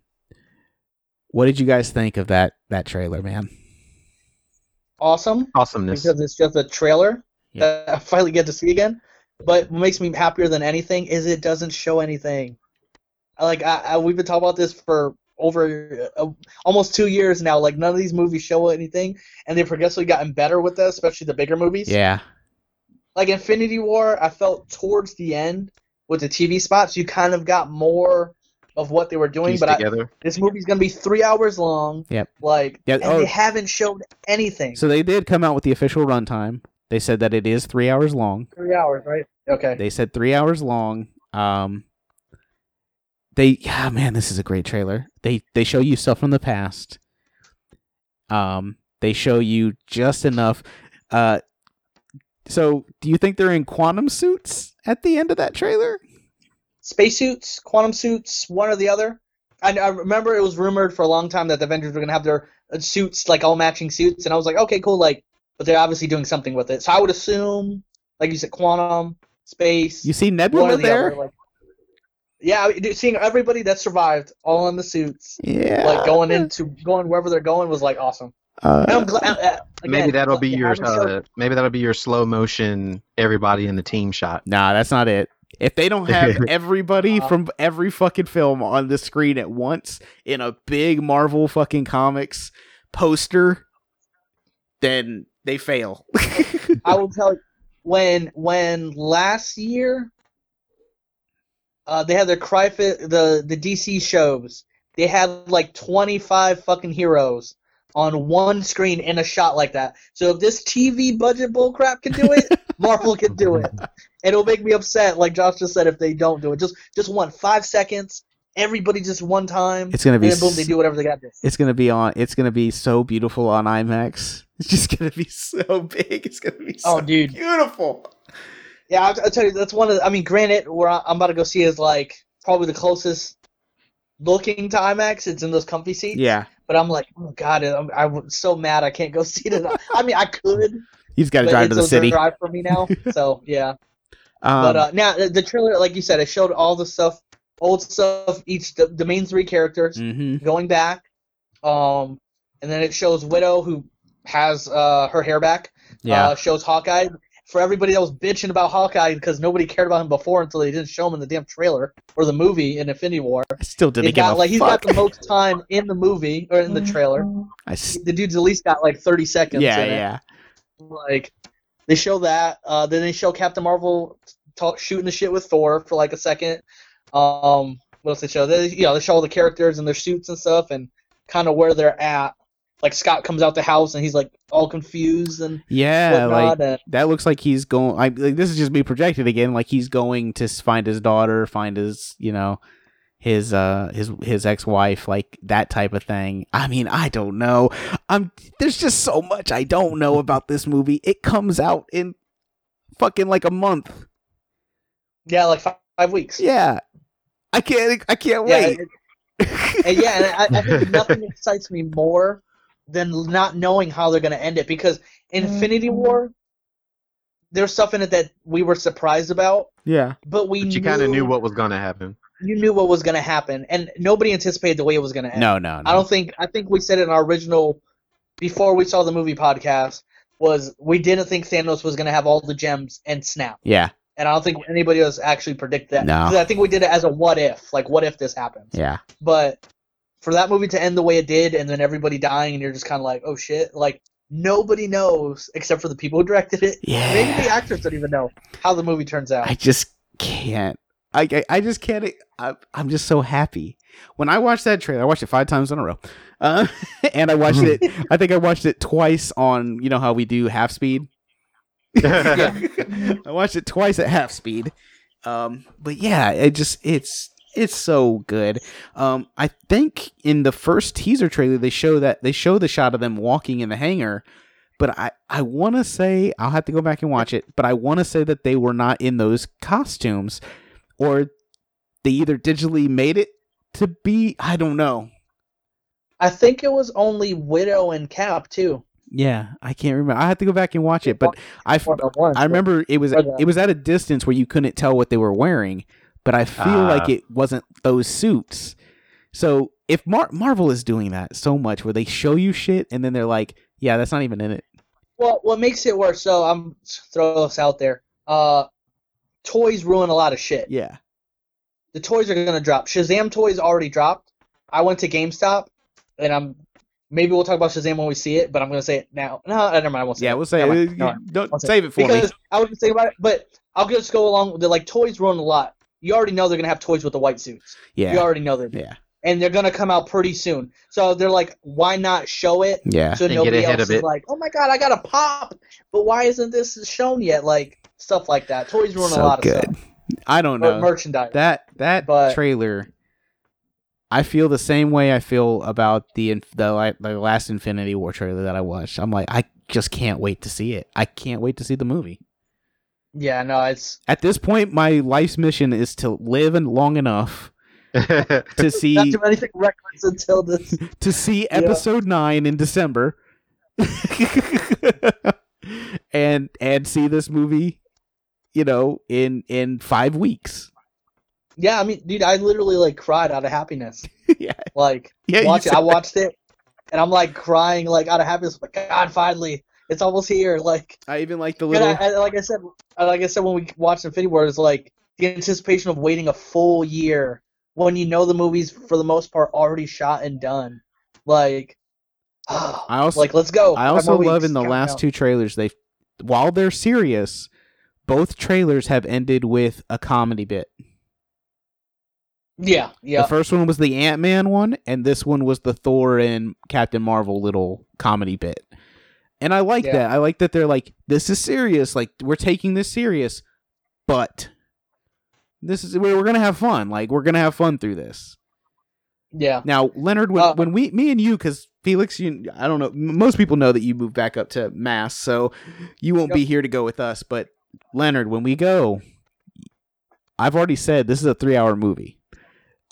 [1.29, 3.49] what did you guys think of that that trailer, man?
[5.01, 6.03] awesome Awesomeness.
[6.03, 7.61] because it's just a trailer Yeah.
[7.85, 9.01] that I finally get to see again.
[9.39, 12.57] But what makes me happier than anything is it doesn't show anything.
[13.37, 16.27] I like I, I we've been talking about this for over uh,
[16.65, 17.59] almost two years now.
[17.59, 21.27] Like none of these movies show anything, and they've progressively gotten better with that, especially
[21.27, 21.89] the bigger movies.
[21.89, 22.21] Yeah.
[23.17, 25.71] Like Infinity War, I felt towards the end
[26.09, 28.35] with the TV spots, you kind of got more
[28.77, 29.53] of what they were doing.
[29.53, 32.07] Pieced But I, this movie's gonna be three hours long.
[32.09, 32.29] Yep.
[32.41, 33.19] Like, Yeah, and oh.
[33.19, 34.77] they haven't showed anything.
[34.77, 36.61] So they did come out with the official runtime.
[36.91, 38.49] They said that it is 3 hours long.
[38.55, 39.25] three hours, right?
[39.49, 39.75] Okay.
[39.75, 41.09] They said 3 hours long.
[41.33, 41.85] Um
[43.37, 45.09] they yeah, man, this is a great trailer.
[45.23, 46.99] They they show you stuff from the past.
[48.31, 50.63] Um they show you just enough
[51.11, 51.41] uh
[52.47, 55.99] so do you think they're in quantum suits at the end of that trailer?
[56.83, 59.19] spacesuits, quantum suits, one or the other.
[59.63, 62.13] I, I remember it was rumored for a long time that the Avengers were gonna
[62.13, 65.25] have their uh, suits like all matching suits, and I was like, okay, cool, like,
[65.59, 66.83] but they're obviously doing something with it.
[66.83, 67.83] So I would assume,
[68.21, 71.07] like you said, quantum, space, You see Nebula the there?
[71.13, 71.17] other.
[71.17, 71.31] Like,
[72.41, 75.85] yeah, seeing everybody that survived all in the suits, yeah.
[75.87, 78.35] like going into going wherever they're going was like awesome.
[78.63, 79.23] uh, I'm glad.
[79.25, 83.67] Uh, uh, maybe that'll be they your uh, maybe that'll be your slow motion everybody
[83.67, 84.47] in the team shot.
[84.47, 85.31] Nah, that's not it.
[85.59, 90.01] If they don't have everybody Uh, from every fucking film on the screen at once
[90.27, 92.53] in a big Marvel fucking comics
[92.93, 93.65] poster,
[94.83, 96.07] then they fail.
[96.85, 97.41] I will tell you
[97.83, 100.11] when when last year
[101.87, 104.65] uh, they had their cry fi- the the DC shows.
[104.97, 107.57] They had like 25 fucking heroes
[107.97, 109.97] on one screen in a shot like that.
[110.13, 112.47] So if this TV budget bullcrap can do it,
[112.79, 113.71] Marvel can do it.
[114.23, 116.61] It'll make me upset, like Josh just said, if they don't do it.
[116.61, 118.25] Just just one five seconds,
[118.57, 121.21] everybody just one time, it's gonna and be then boom, they do whatever they got
[121.21, 121.29] to.
[121.29, 121.31] do.
[121.43, 124.45] it's gonna be on it's gonna be so beautiful on IMAX.
[124.61, 126.27] It's just gonna be so big.
[126.27, 127.33] It's gonna be so Oh, dude.
[127.33, 128.07] beautiful.
[128.89, 129.97] Yeah, I'll, I'll tell you, that's one of.
[129.97, 132.15] The, I mean, granted, where I'm about to go see is like
[132.45, 133.37] probably the closest
[134.21, 135.27] looking to IMAX.
[135.27, 136.19] It's in those comfy seats.
[136.21, 136.45] Yeah.
[136.67, 139.67] But I'm like, oh god, I'm, I'm so mad I can't go see it.
[139.93, 140.73] I mean, I could,
[141.17, 142.11] You just gotta drive to the city.
[142.11, 142.89] drive for me now.
[143.13, 143.75] So yeah.
[144.43, 147.19] Um, but uh, now the, the trailer, like you said, it showed all the stuff,
[147.61, 150.43] old stuff, each the, the main three characters mhm.
[150.43, 151.05] going back,
[151.63, 152.19] um,
[152.63, 153.85] and then it shows Widow who
[154.25, 155.71] has uh her hair back.
[156.03, 156.29] Yeah.
[156.29, 157.09] Uh, shows Hawkeye.
[157.47, 160.71] For everybody that was bitching about Hawkeye because nobody cared about him before until they
[160.71, 163.45] didn't show him in the damn trailer or the movie in Infinity War.
[163.61, 165.95] I still didn't It give got a like he's got the most time in the
[165.95, 167.27] movie or in the trailer.
[167.67, 169.63] I s- The dude's at least got like 30 seconds.
[169.63, 169.97] yeah, in it.
[169.97, 170.19] yeah.
[170.79, 171.35] Like
[171.87, 172.61] they show that.
[172.65, 174.19] Uh, then they show Captain Marvel
[174.57, 176.63] talk, shooting the shit with Thor for like a second.
[177.15, 178.45] Um, what else they show?
[178.45, 180.89] They, you know, they show all the characters and their suits and stuff and
[181.29, 182.35] kind of where they're at.
[182.83, 186.79] Like Scott comes out the house and he's like all confused and Yeah, like and,
[186.89, 187.99] that looks like he's going.
[187.99, 189.55] I like this is just me projected again.
[189.55, 192.61] Like he's going to find his daughter, find his, you know,
[193.19, 196.45] his uh his his ex wife, like that type of thing.
[196.53, 197.71] I mean, I don't know.
[198.11, 201.01] I'm there's just so much I don't know about this movie.
[201.05, 202.15] It comes out in
[202.99, 203.91] fucking like a month.
[205.25, 206.39] yeah, like five, five weeks.
[206.39, 206.81] Yeah,
[207.55, 208.05] I can't.
[208.09, 208.81] I can't Yeah, wait.
[208.81, 208.89] it-
[209.85, 212.43] and yeah, and I, I think nothing excites me more
[212.87, 215.95] than not knowing how they're going to end it because Infinity mm.
[215.95, 216.33] War,
[217.51, 221.03] there's stuff in it that we were surprised about, yeah, but we But you kind
[221.03, 222.17] of knew what was going to happen.
[222.41, 225.25] you knew what was going to happen, and nobody anticipated the way it was going
[225.25, 225.41] to end.
[225.41, 225.91] no, no, no.
[225.91, 227.81] I don't think I think we said in our original
[228.39, 230.03] before we saw the movie podcast
[230.39, 233.59] was we didn't think Thanos was going to have all the gems and snap.
[233.63, 236.07] Yeah, And I don't think anybody else actually predicted that.
[236.07, 236.39] No.
[236.39, 238.71] I think we did it as a what if, like what if this happens.
[238.73, 239.67] yeah, But
[240.23, 242.73] for that movie to end the way it did, and then everybody dying, and you're
[242.73, 244.01] just kind of like, oh shit, like
[244.31, 246.79] nobody knows except for the people who directed it.
[246.83, 247.13] yeah.
[247.13, 248.31] Maybe the actors don't even know
[248.63, 249.49] how the movie turns out.
[249.51, 250.79] I just can't.
[251.13, 252.11] I, I, I just can't.
[252.39, 253.77] I, I'm just so happy.
[254.17, 255.99] When I watched that trailer, I watched it five times in a row.
[256.41, 256.67] Uh,
[257.15, 260.25] and I watched it, I think I watched it twice on, you know how we
[260.25, 261.07] do half speed?
[262.05, 264.73] I watched it twice at half speed.
[265.25, 268.59] Um, but yeah, it just, it's, it's so good.
[268.95, 272.95] Um, I think in the first teaser trailer, they show that, they show the shot
[272.95, 274.25] of them walking in the hangar.
[274.79, 277.65] But I, I want to say, I'll have to go back and watch it, but
[277.65, 280.41] I want to say that they were not in those costumes
[280.99, 281.31] or
[282.03, 283.29] they either digitally made it
[283.75, 285.11] to be I don't know.
[286.21, 288.85] I think it was only Widow and Cap too.
[289.11, 290.21] Yeah, I can't remember.
[290.21, 291.37] I have to go back and watch it, but
[291.67, 292.37] I f- One on one.
[292.37, 295.17] I remember it was it was at a distance where you couldn't tell what they
[295.17, 295.85] were wearing,
[296.25, 296.89] but I feel Ah.
[296.89, 298.75] like it wasn't those suits.
[299.33, 303.05] So if Mar- Marvel is doing that so much, where they show you shit and
[303.05, 304.65] then they're like, "Yeah, that's not even in it."
[305.19, 306.23] Well, what makes it worse?
[306.23, 306.75] So I'm
[307.13, 308.03] throw this out there.
[308.27, 308.65] Uh,
[309.45, 310.71] toys ruin a lot of shit.
[310.71, 310.97] Yeah,
[311.93, 312.89] The toys are gonna drop.
[312.89, 314.33] Shazam toys already dropped.
[314.71, 315.67] I went to GameStop,
[316.19, 316.57] and I'm
[317.15, 319.41] maybe we'll talk about Shazam when we see it, but I'm gonna say it now.
[319.47, 320.03] No, I never mind.
[320.03, 320.33] I won't say yeah.
[320.33, 320.37] it.
[320.37, 321.33] We'll say Never uh, mind.
[321.33, 322.07] Don't I'll say- save it for me.
[322.09, 325.19] because I was thinking about it, but I'll just go along with the like toys
[325.21, 325.75] ruin a lot.
[326.01, 327.77] You already know they're gonna have toys with the white suits.
[327.95, 328.13] Yeah.
[328.13, 330.71] You already know they're yeah, and they're gonna come out pretty soon.
[330.91, 333.15] So they're like, why not show it yeah.
[333.15, 334.99] so And get nobody ahead else of is like, oh my god, I got a
[334.99, 335.55] pop,
[335.93, 337.45] but why isn't this shown yet?
[337.45, 338.69] Like stuff like that.
[338.69, 339.89] Toys ruin a So lot of stuff.
[340.27, 340.81] I don't Or know.
[340.81, 341.31] merchandise.
[341.33, 342.91] that that But- trailer
[344.11, 348.43] i feel the same way i feel about the the, the last infinity war trailer
[348.45, 348.99] that i watched.
[348.99, 350.89] I'm like i just can't wait to see it.
[350.95, 352.21] I can't wait to see the movie.
[353.13, 357.53] Yeah, no, it's at this point my life's mission is to live and long enough
[357.95, 360.77] to see not too anything reckless until this.
[361.01, 363.17] to see episode 9 in december.
[366.13, 367.81] And and see this movie
[368.53, 370.71] you know in in 5 weeks
[371.57, 374.05] Yeah, I mean, dude, I literally like cried out of happiness.
[374.39, 375.75] yeah Like yeah watch it.
[375.75, 376.37] I watched it,
[376.93, 378.59] and I'm like crying like out of happiness.
[378.61, 380.59] Like God, finally, it's almost here.
[380.59, 382.61] Like, I even like the little I, I, like I said,
[382.99, 386.33] like I said when we watched Infinity War, it's like the anticipation of waiting a
[386.33, 387.43] full year
[387.75, 390.81] when you know the movie's for the most part already shot and done.
[391.27, 391.77] Like,
[392.49, 393.75] I also like let's go.
[393.75, 394.99] I also love weeks, in the count last down.
[394.99, 395.71] two trailers they
[396.23, 397.49] while they're serious,
[398.07, 400.69] both trailers have ended with a comedy bit.
[402.59, 403.23] Yeah, yeah.
[403.23, 406.55] The first one was the Ant Man one, and this one was the Thor and
[406.69, 408.61] Captain Marvel little comedy bit.
[409.41, 409.93] And I like Yeah.
[409.93, 410.11] that.
[410.13, 411.97] I like that they're like, this is serious.
[411.97, 413.43] Like we're taking this serious,
[414.07, 414.49] but
[415.61, 416.89] this is we're, we're gonna have fun.
[416.91, 418.37] Like we're gonna have fun through this.
[419.33, 419.61] yeah.
[419.65, 422.93] Now, Leonard, when, Uh, when we, me and you, because Felix, you, I don't know,
[422.95, 425.51] most people know that you moved back up to Mass, so
[426.01, 427.25] you won't be here to go with us.
[427.25, 427.49] But
[427.93, 429.01] Leonard, when we go,
[430.39, 432.19] I've already said this is a three-hour movie.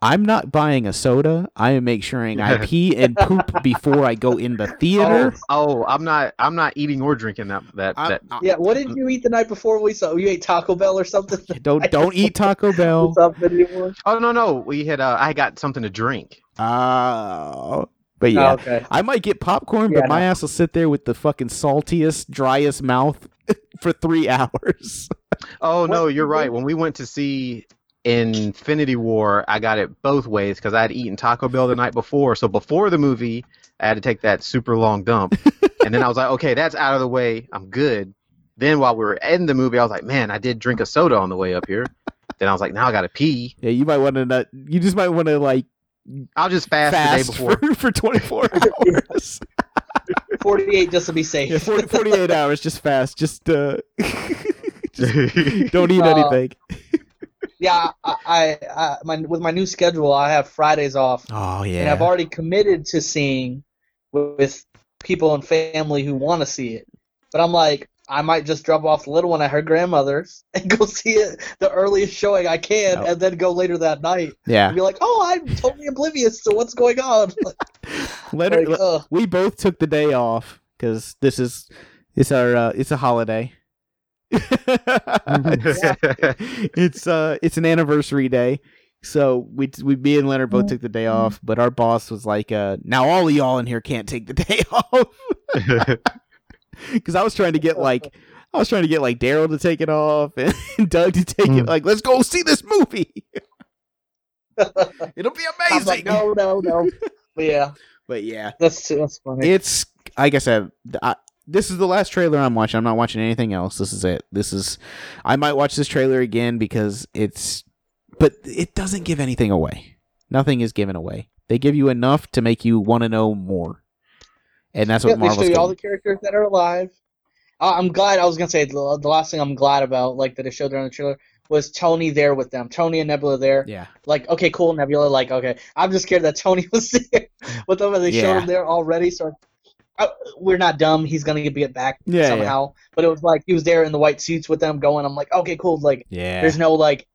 [0.02, 1.48] I'm not buying a soda.
[1.54, 5.32] I am making sure I pee and poop before I go in the theater.
[5.48, 6.34] Oh, I'm not.
[6.40, 7.62] I'm not eating or drinking that.
[7.74, 7.94] That.
[7.96, 10.16] I- that I- Yeah, what did you eat the night before we saw?
[10.16, 11.38] You ate Taco Bell or something?
[11.62, 13.08] don't don't eat Taco Bell.
[13.08, 13.94] What's up, video?
[14.04, 14.54] oh no, no.
[14.54, 15.00] We had.
[15.00, 16.40] Uh, I got something to drink.
[16.58, 17.84] Uh,
[18.18, 18.84] but yeah, Oh, okay.
[18.90, 22.28] I might get popcorn, Yeah, but my ass will sit there with the fucking saltiest,
[22.28, 23.28] driest mouth
[23.80, 25.08] for three hours.
[25.60, 26.52] Oh no, you're right.
[26.52, 27.66] When we went to see
[28.04, 31.92] Infinity War, I got it both ways because I had eaten Taco Bell the night
[31.92, 32.34] before.
[32.36, 33.44] So before the movie,
[33.78, 35.34] I had to take that super long dump,
[35.84, 37.48] and then I was like, okay, that's out of the way.
[37.52, 38.14] I'm good.
[38.56, 40.86] Then while we were in the movie, I was like, man, I did drink a
[40.86, 41.86] soda on the way up here.
[42.38, 43.54] Then I was like, now I gotta pee.
[43.60, 44.46] Yeah, you might want to not.
[44.52, 45.64] You just might want to like
[46.36, 47.74] I'll just fast, fast, the day before.
[47.74, 48.48] for, for 24
[49.12, 49.40] hours.
[50.42, 51.50] 48 just to be safe.
[51.50, 53.16] yeah, 40, 48 hours, just fast.
[53.16, 53.76] Just uh,
[54.92, 56.52] just don't eat Uh, anything.
[57.62, 61.80] Yeah, I, I, I my with my new schedule, I have Fridays off, Oh yeah.
[61.82, 63.62] and I've already committed to seeing
[64.12, 64.66] with, with
[65.02, 66.86] people and family who want to see it.
[67.30, 70.68] But I'm like, I might just drop off the little one at her grandmother's and
[70.68, 73.04] go see it the earliest showing I can, Oh.
[73.06, 74.66] and then go later that night Yeah.
[74.66, 77.32] and be like, oh, I'm totally oblivious to what's going on.
[78.32, 79.04] Leonard, Like, ugh.
[79.10, 81.68] we both took the day off because this is
[82.16, 83.52] it's our uh, it's a holiday.
[86.76, 88.60] it's uh it's an anniversary day.
[89.02, 92.24] So we we me and Leonard both took the day off, but our boss was
[92.24, 95.98] like, uh, "Now all of y'all in here can't take the day off."
[96.90, 98.14] Because I was trying to get like
[98.54, 100.54] I was trying to get like Daryl to take it off and
[100.88, 101.64] Doug to take it.
[101.64, 101.68] Mm.
[101.68, 103.12] Like, let's go see this movie.
[105.14, 105.86] It'll be amazing.
[105.86, 106.90] like, no, no, no.
[107.36, 107.72] But yeah,
[108.08, 109.48] But yeah, that's that's funny.
[109.48, 109.86] it's
[110.18, 110.72] like I said.
[111.02, 111.14] I,
[111.46, 112.78] this is the last trailer I'm watching.
[112.78, 113.78] I'm not watching anything else.
[113.78, 114.24] This is it.
[114.32, 114.78] This is.
[115.24, 117.64] I might watch this trailer again because it's,
[118.18, 119.96] but it doesn't give anything away.
[120.30, 121.28] Nothing is given away.
[121.48, 123.82] They give you enough to make you want to know more,
[124.72, 126.90] and that's Yeah, what they Marvel's show you all the characters that are alive.
[127.60, 128.18] Uh, I'm glad.
[128.18, 130.70] I was gonna say the, the last thing I'm glad about, like that it showed
[130.70, 131.18] during the trailer,
[131.48, 132.68] was Tony there with them.
[132.68, 133.64] Tony and Nebula there.
[133.68, 135.06] Yeah, Like, okay, cool, Nebula.
[135.08, 137.26] Like, okay, I'm just scared that Tony was there
[137.68, 139.10] with them, and they showed him there already.
[139.10, 139.32] So
[139.98, 141.04] uh, we're not dumb.
[141.04, 142.74] He's gonna get get back Yeah, somehow.
[142.94, 145.04] But it was like he was there in the white suits with them, going.
[145.04, 145.78] I'm like, okay, cool.
[145.78, 147.06] Like, yeah, there's no like,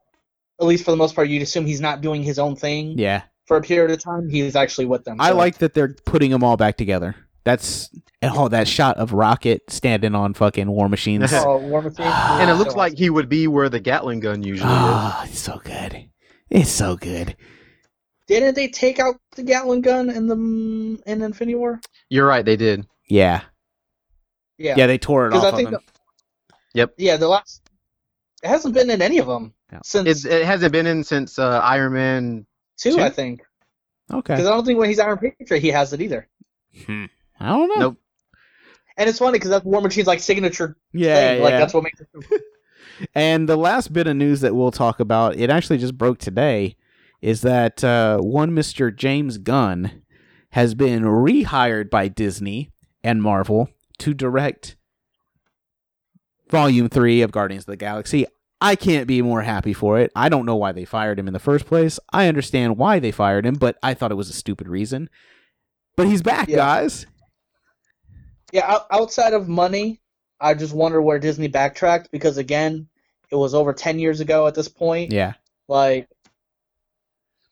[0.59, 3.23] at least for the most part, you'd assume he's not doing his own thing yeah.
[3.45, 4.29] for a period of time.
[4.29, 5.19] He's actually with them.
[5.19, 7.15] I like that they're putting them all back together.
[7.43, 7.89] That's
[8.21, 11.31] oh, that shot of Rocket standing on fucking War Machines.
[11.33, 12.05] Oh, War Machine.
[12.05, 14.77] and it looks so like he would be where the Gatling gun usually is.
[14.77, 16.09] Oh, it's so good.
[16.49, 17.35] It's so good.
[18.27, 20.35] Didn't they take out the Gatling gun in the
[21.05, 21.79] in Infinity War?
[22.09, 22.85] You're right, they did.
[23.09, 23.41] Yeah,
[24.57, 24.75] Yeah.
[24.77, 24.87] yeah.
[24.87, 25.79] They tore it off Because I of think him.
[26.73, 26.93] Yep.
[26.97, 27.69] Yeah, the last.
[28.43, 29.79] It hasn't been in any of them No.
[29.83, 32.45] since It's, it hasn't been in since uh, Iron Man.
[32.77, 33.01] two, two?
[33.01, 33.41] I think.
[34.11, 34.35] Okay.
[34.35, 36.27] Because I don't think when he's Iron Patriot he has it either.
[36.85, 37.05] Hmm.
[37.39, 37.81] I don't know.
[37.81, 37.97] Nope.
[38.97, 41.41] And it's funny because that's War Machine's like signature Yeah, thing.
[41.43, 41.59] Like yeah.
[41.59, 42.41] that's what makes it.
[43.13, 46.75] And the last bit of news that we'll talk about, it actually just broke today,
[47.21, 48.95] is that uh, one Mr.
[48.95, 50.01] James Gunn
[50.51, 52.71] has been rehired by Disney
[53.03, 53.69] and Marvel
[53.99, 54.75] to direct
[56.49, 58.25] Volume 3 of Guardians of the Galaxy.
[58.59, 60.11] I can't be more happy for it.
[60.15, 61.99] I don't know why they fired him in the first place.
[62.11, 65.09] I understand why they fired him, but I thought it was a stupid reason.
[65.95, 66.55] But he's back, Yeah.
[66.55, 67.05] guys.
[68.53, 69.99] Yeah, outside of money,
[70.39, 72.87] I just wonder where Disney backtracked because again,
[73.29, 75.11] it was over ten years ago at this point.
[75.11, 75.33] Yeah.
[75.67, 76.07] Like,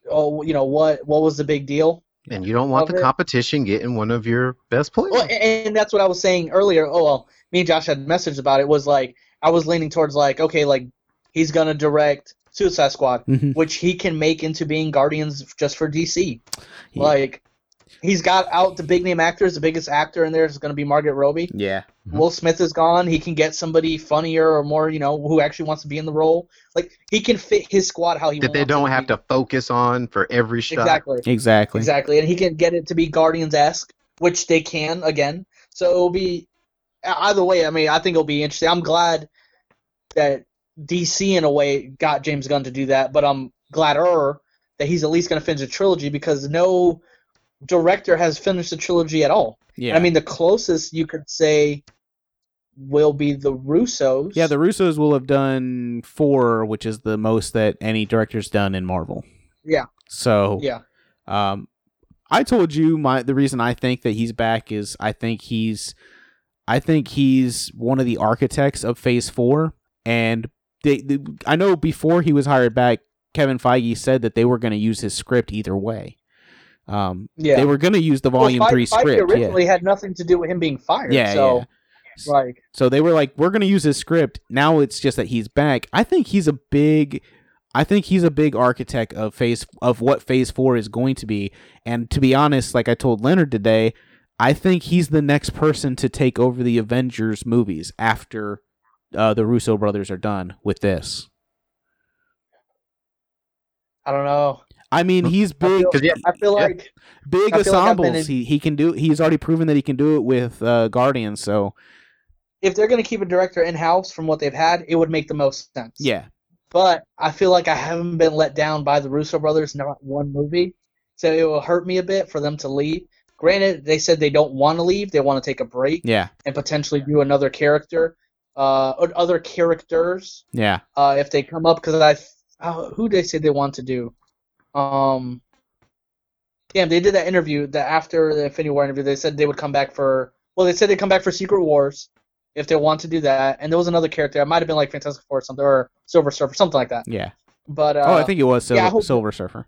[0.10, 1.06] oh, you know what?
[1.06, 2.05] What was the big deal?
[2.30, 5.12] And you don't want Of the competition getting one of your best players.
[5.12, 6.88] Well, and, and that's what I was saying earlier.
[6.88, 8.68] Oh well, me and Josh had messaged about it.
[8.68, 10.88] Was like I was leaning towards like okay, like
[11.32, 13.56] he's gonna direct Suicide Squad, Mhm.
[13.56, 16.40] which he can make into being Guardians just for DC.
[16.94, 17.04] Yeah.
[17.04, 17.44] Like
[18.02, 19.54] he's got out the big name actors.
[19.54, 21.50] The biggest actor in there is gonna be Margot Robbie.
[21.54, 21.84] Yeah.
[22.08, 22.18] Mhm.
[22.18, 23.08] Will Smith is gone.
[23.08, 26.06] He can get somebody funnier or more, you know, who actually wants to be in
[26.06, 26.50] the role.
[26.76, 28.42] Like he can fit his squad how he wants.
[28.42, 28.60] that wants.
[28.60, 30.80] they don't it have to focus on for every shot.
[30.80, 31.20] Exactly.
[31.26, 31.80] Exactly.
[31.80, 35.46] Exactly, and he can get it to be Guardians esque, which they can again.
[35.70, 36.48] So it'll be
[37.04, 37.66] either way.
[37.66, 38.70] I mean, I think it'll be interesting.
[38.70, 39.28] I'm glad
[40.16, 40.46] that
[40.84, 44.40] DC in a way got James Gunn to do that, but I'm gladder
[44.78, 47.02] that he's at least going to finish a trilogy because no
[47.66, 49.58] director has finished a trilogy at all.
[49.78, 49.96] Yeah.
[49.96, 51.84] I mean, the closest you could say
[52.78, 54.34] will be the Russos.
[54.36, 58.76] yeah, the Russos will have done four, which is the most that any director's done
[58.76, 59.24] in Marvel.
[59.64, 59.86] Yeah.
[60.10, 60.82] So yeah,
[61.28, 61.68] Um,
[62.30, 65.96] I told you my the reason I think that he's back is I think he's,
[66.68, 69.74] I think he's one of the architects of Phase Four,
[70.06, 70.50] and
[70.84, 73.00] they, they I know before he was hired back,
[73.34, 76.18] Kevin Feige said that they were going to use his script either way.
[76.88, 77.56] Um, yeah.
[77.56, 79.82] they were going to use the Well, Volume Feige- Three Feige script, yeah, originally had
[79.84, 81.14] nothing to do with him being fired.
[81.14, 81.64] yeah, so, yeah.
[82.28, 84.40] Like, So they were like, we're going to use his script.
[84.50, 85.88] Now it's just that he's back.
[85.94, 87.22] I think he's a big
[87.74, 91.26] I think he's a big architect of phase of what phase 4 is going to
[91.26, 91.52] be.
[91.86, 93.94] And to be honest, like I told Leonard today,
[94.40, 98.62] I think he's the next person to take over the Avengers movies after
[99.14, 101.30] uh, the Russo brothers are done with this.
[104.06, 104.62] I don't know.
[104.92, 106.64] I mean, he's I big feel, 'Cause, yeah, I feel yeah.
[106.64, 106.90] like
[107.28, 108.30] big I feel like I've been ensembles.
[108.30, 110.88] in- he he can do he's already proven that he can do it with uh,
[110.90, 111.74] Guardians, so
[112.66, 115.12] if they're going to keep a director in house from what they've had, it would
[115.12, 115.98] make the most sense.
[116.00, 116.26] yeah.
[116.72, 120.34] But I feel like I haven't been let down by the Russo brothers, not one
[120.34, 120.74] movie.
[121.16, 123.04] So it will hurt me a bit for them to leave.
[123.38, 126.30] Granted, they said they don't want to leave; they want to take a break Yeah.
[126.46, 128.18] and potentially do another character,
[128.58, 130.80] uh, or other characters Yeah.
[130.98, 131.78] uh, if they come up.
[131.78, 132.18] Because I,
[132.68, 134.14] uh, who they say they want to do?
[134.74, 135.42] Um,
[136.74, 139.58] damn, they did that interview that after the Infinity War interview, they said they would
[139.58, 140.34] come back for.
[140.56, 142.10] Well, they said they'd come back for Secret Wars
[142.56, 144.42] if they want to do that, and there was another character.
[144.42, 147.08] It might have been like Fantastic Four or something, or Silver Surfer, something like that.
[147.08, 147.32] Yeah.
[147.68, 149.68] But uh, oh, I think it was Sil- yeah, hope- Silver Surfer.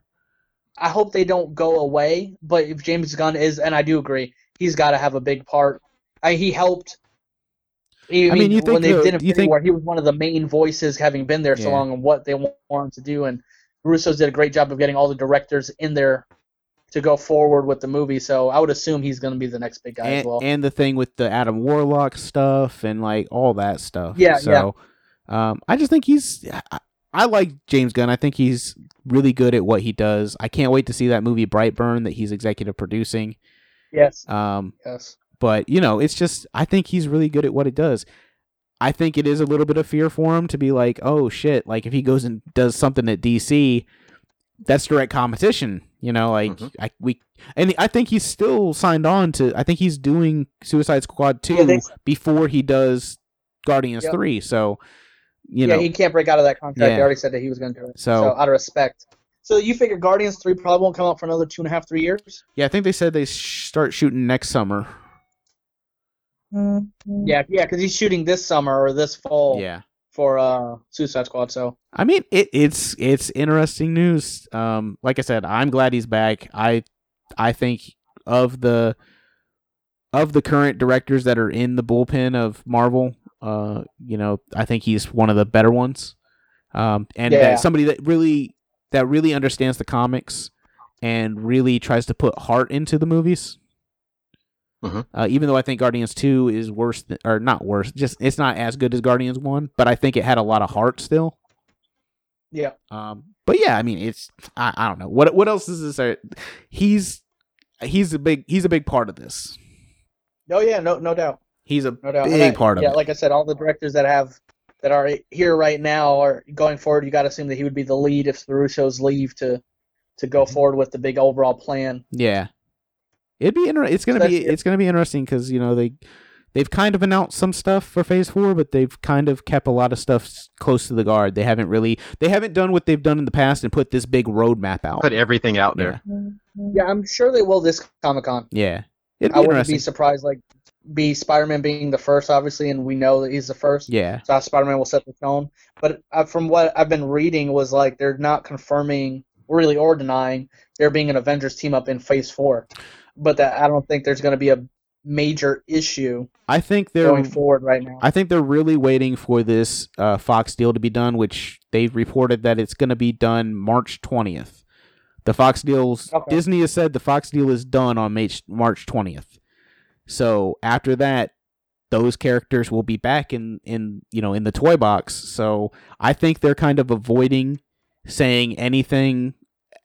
[0.77, 2.35] I hope they don't go away.
[2.41, 5.45] But if James Gunn is, and I do agree, he's got to have a big
[5.45, 5.81] part.
[6.23, 6.97] I, he helped.
[8.09, 10.05] I, mean, you when think they the- did Infinity think- War, he was one of
[10.05, 11.75] the main voices, having been there so Yeah.
[11.75, 13.25] long, and what they wa- wanted to do.
[13.25, 13.41] And
[13.83, 16.25] Russo's did a great job of getting all the directors in there
[16.91, 18.19] to go forward with the movie.
[18.19, 20.39] So I would assume he's going to be the next big guy as well.
[20.41, 24.17] and the thing with the Adam Warlock stuff and like all that stuff.
[24.17, 24.75] Yeah, so,
[25.27, 26.45] Um, I just think he's.
[26.71, 26.79] I,
[27.13, 28.09] I like James Gunn.
[28.09, 28.75] I think he's
[29.05, 30.37] really good at what he does.
[30.39, 33.35] I can't wait to see that movie Brightburn that he's executive producing.
[33.91, 35.17] yes, Um, yes.
[35.39, 38.05] but you know, it's just I think he's really good at what he does.
[38.79, 41.29] I think it is a little bit of fear for him to be like, oh
[41.29, 43.85] shit, like if he goes and does something at DC,
[44.59, 45.81] that's direct competition.
[45.99, 46.71] You know, like Mhm.
[46.79, 47.19] I we
[47.55, 49.51] and I think he's still signed on to.
[49.55, 53.17] I think he's doing Suicide Squad two Yeah, before he does
[53.65, 54.13] Guardians Yep.
[54.13, 54.39] three.
[54.39, 54.77] So
[55.49, 56.89] you yeah, know, he can't break out of that contract.
[56.89, 56.95] Yeah.
[56.97, 57.97] He already said that he was going to do it.
[57.99, 59.05] So- so out of respect.
[59.41, 61.87] So you figure Guardians three probably won't come out for another two and a half,
[61.87, 62.43] three years.
[62.57, 64.85] yeah, I think they said they sh- start shooting next summer.
[66.51, 66.81] Yeah,
[67.49, 69.81] yeah, because he's shooting this summer or this fall Yeah.
[70.17, 71.51] For uh Suicide Squad.
[71.51, 74.47] So I mean, it, it's it's interesting news.
[74.51, 76.49] Um, like I said, I'm glad he's back.
[76.53, 76.83] I
[77.37, 77.81] I think
[78.25, 78.95] of the
[80.13, 84.65] of the current directors that are in the bullpen of Marvel, uh, you know, I
[84.65, 86.15] think he's one of the better ones.
[86.73, 87.41] Um, and Yeah.
[87.41, 88.55] that somebody that really
[88.91, 90.49] that really understands the comics
[91.01, 93.59] and really tries to put heart into the movies.
[94.83, 95.05] Mhm.
[95.13, 98.57] Uh, even though I think Guardians Two is worse, or not worse, just it's not
[98.57, 101.37] as good as Guardians One, but I think it had a lot of heart still.
[102.51, 105.81] yeah, Um, but yeah, I mean, it's I, I don't know what what else is
[105.81, 105.99] this?
[105.99, 106.15] uh,
[106.69, 107.21] He's
[107.81, 109.57] he's a big he's a big part of this.
[110.47, 112.25] no, yeah, no, no doubt, He's a no doubt.
[112.25, 112.95] big I- part of yeah, it.
[112.95, 114.39] like I said, all the directors that have
[114.83, 117.03] that are here right now are going forward.
[117.03, 119.61] You got to assume that he would be the lead if the Russos leave to
[120.17, 120.53] to go Mm-hmm.
[120.53, 122.05] forward with the big overall plan.
[122.11, 122.47] yeah,
[123.39, 125.93] it'd be inter- It's gonna be it's gonna be interesting because you know they
[126.53, 129.71] they've kind of announced some stuff for Phase Four, but they've kind of kept a
[129.71, 131.35] lot of stuff close to the guard.
[131.35, 134.05] They haven't really they haven't done what they've done in the past and put this
[134.05, 135.01] big roadmap out.
[135.01, 136.01] Put everything out there.
[136.73, 138.47] Yeah, I'm sure they will this Comic Con.
[138.51, 138.83] yeah,
[139.19, 140.23] it'd I wouldn't be surprised.
[140.23, 140.39] Like,
[140.93, 143.89] be Spider-Man being the first, obviously, and we know that he's the first.
[143.89, 145.49] yeah, So Spider-Man will set the tone.
[145.81, 150.49] But uh, from what I've been reading, was like they're not confirming really or denying
[150.77, 152.67] there being an Avengers team up in Phase Four.
[153.17, 154.63] But that I don't think there's going to be a
[155.03, 157.99] major issue I think they're going forward right now.
[158.01, 161.93] I think they're really waiting for this uh, Fox deal to be done, which they've
[161.95, 164.63] reported that it's going to be done March 20th.
[165.25, 166.35] The Fox deals, Okay.
[166.35, 169.39] Disney has said the Fox deal is done on March March 20th.
[170.07, 171.31] So after that,
[171.89, 175.13] those characters will be back in in you know in the toy box.
[175.15, 177.59] So I think they're kind of avoiding
[178.05, 179.33] saying anything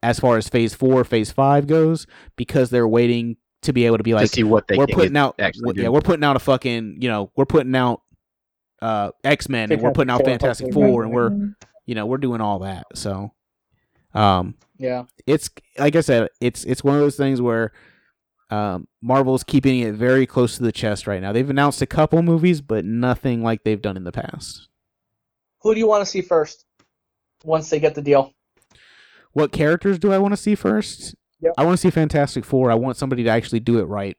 [0.03, 4.03] as far as Phase Four, Phase Five goes because they're waiting to be able to
[4.03, 5.93] be like to see what they we're putting out actually yeah do.
[5.93, 8.03] we're putting out a fucking you know we're putting out
[8.81, 11.55] uh x-men and we're putting out fantastic Fantastic Four, four and we're
[11.87, 13.33] you know we're doing all that so
[14.15, 15.05] um Yeah.
[15.29, 15.49] it's
[15.79, 17.71] like i said it's it's one of those things where
[18.51, 22.21] um marvel's keeping it very close to the chest right now they've announced a couple
[22.21, 24.69] movies but nothing like they've done in the past
[25.61, 26.67] Who do you want to see first?
[27.45, 28.35] Once they get the deal.
[29.33, 31.55] What characters do i want to see first Yep.
[31.59, 34.17] i want to see fantastic four i want somebody to actually do it right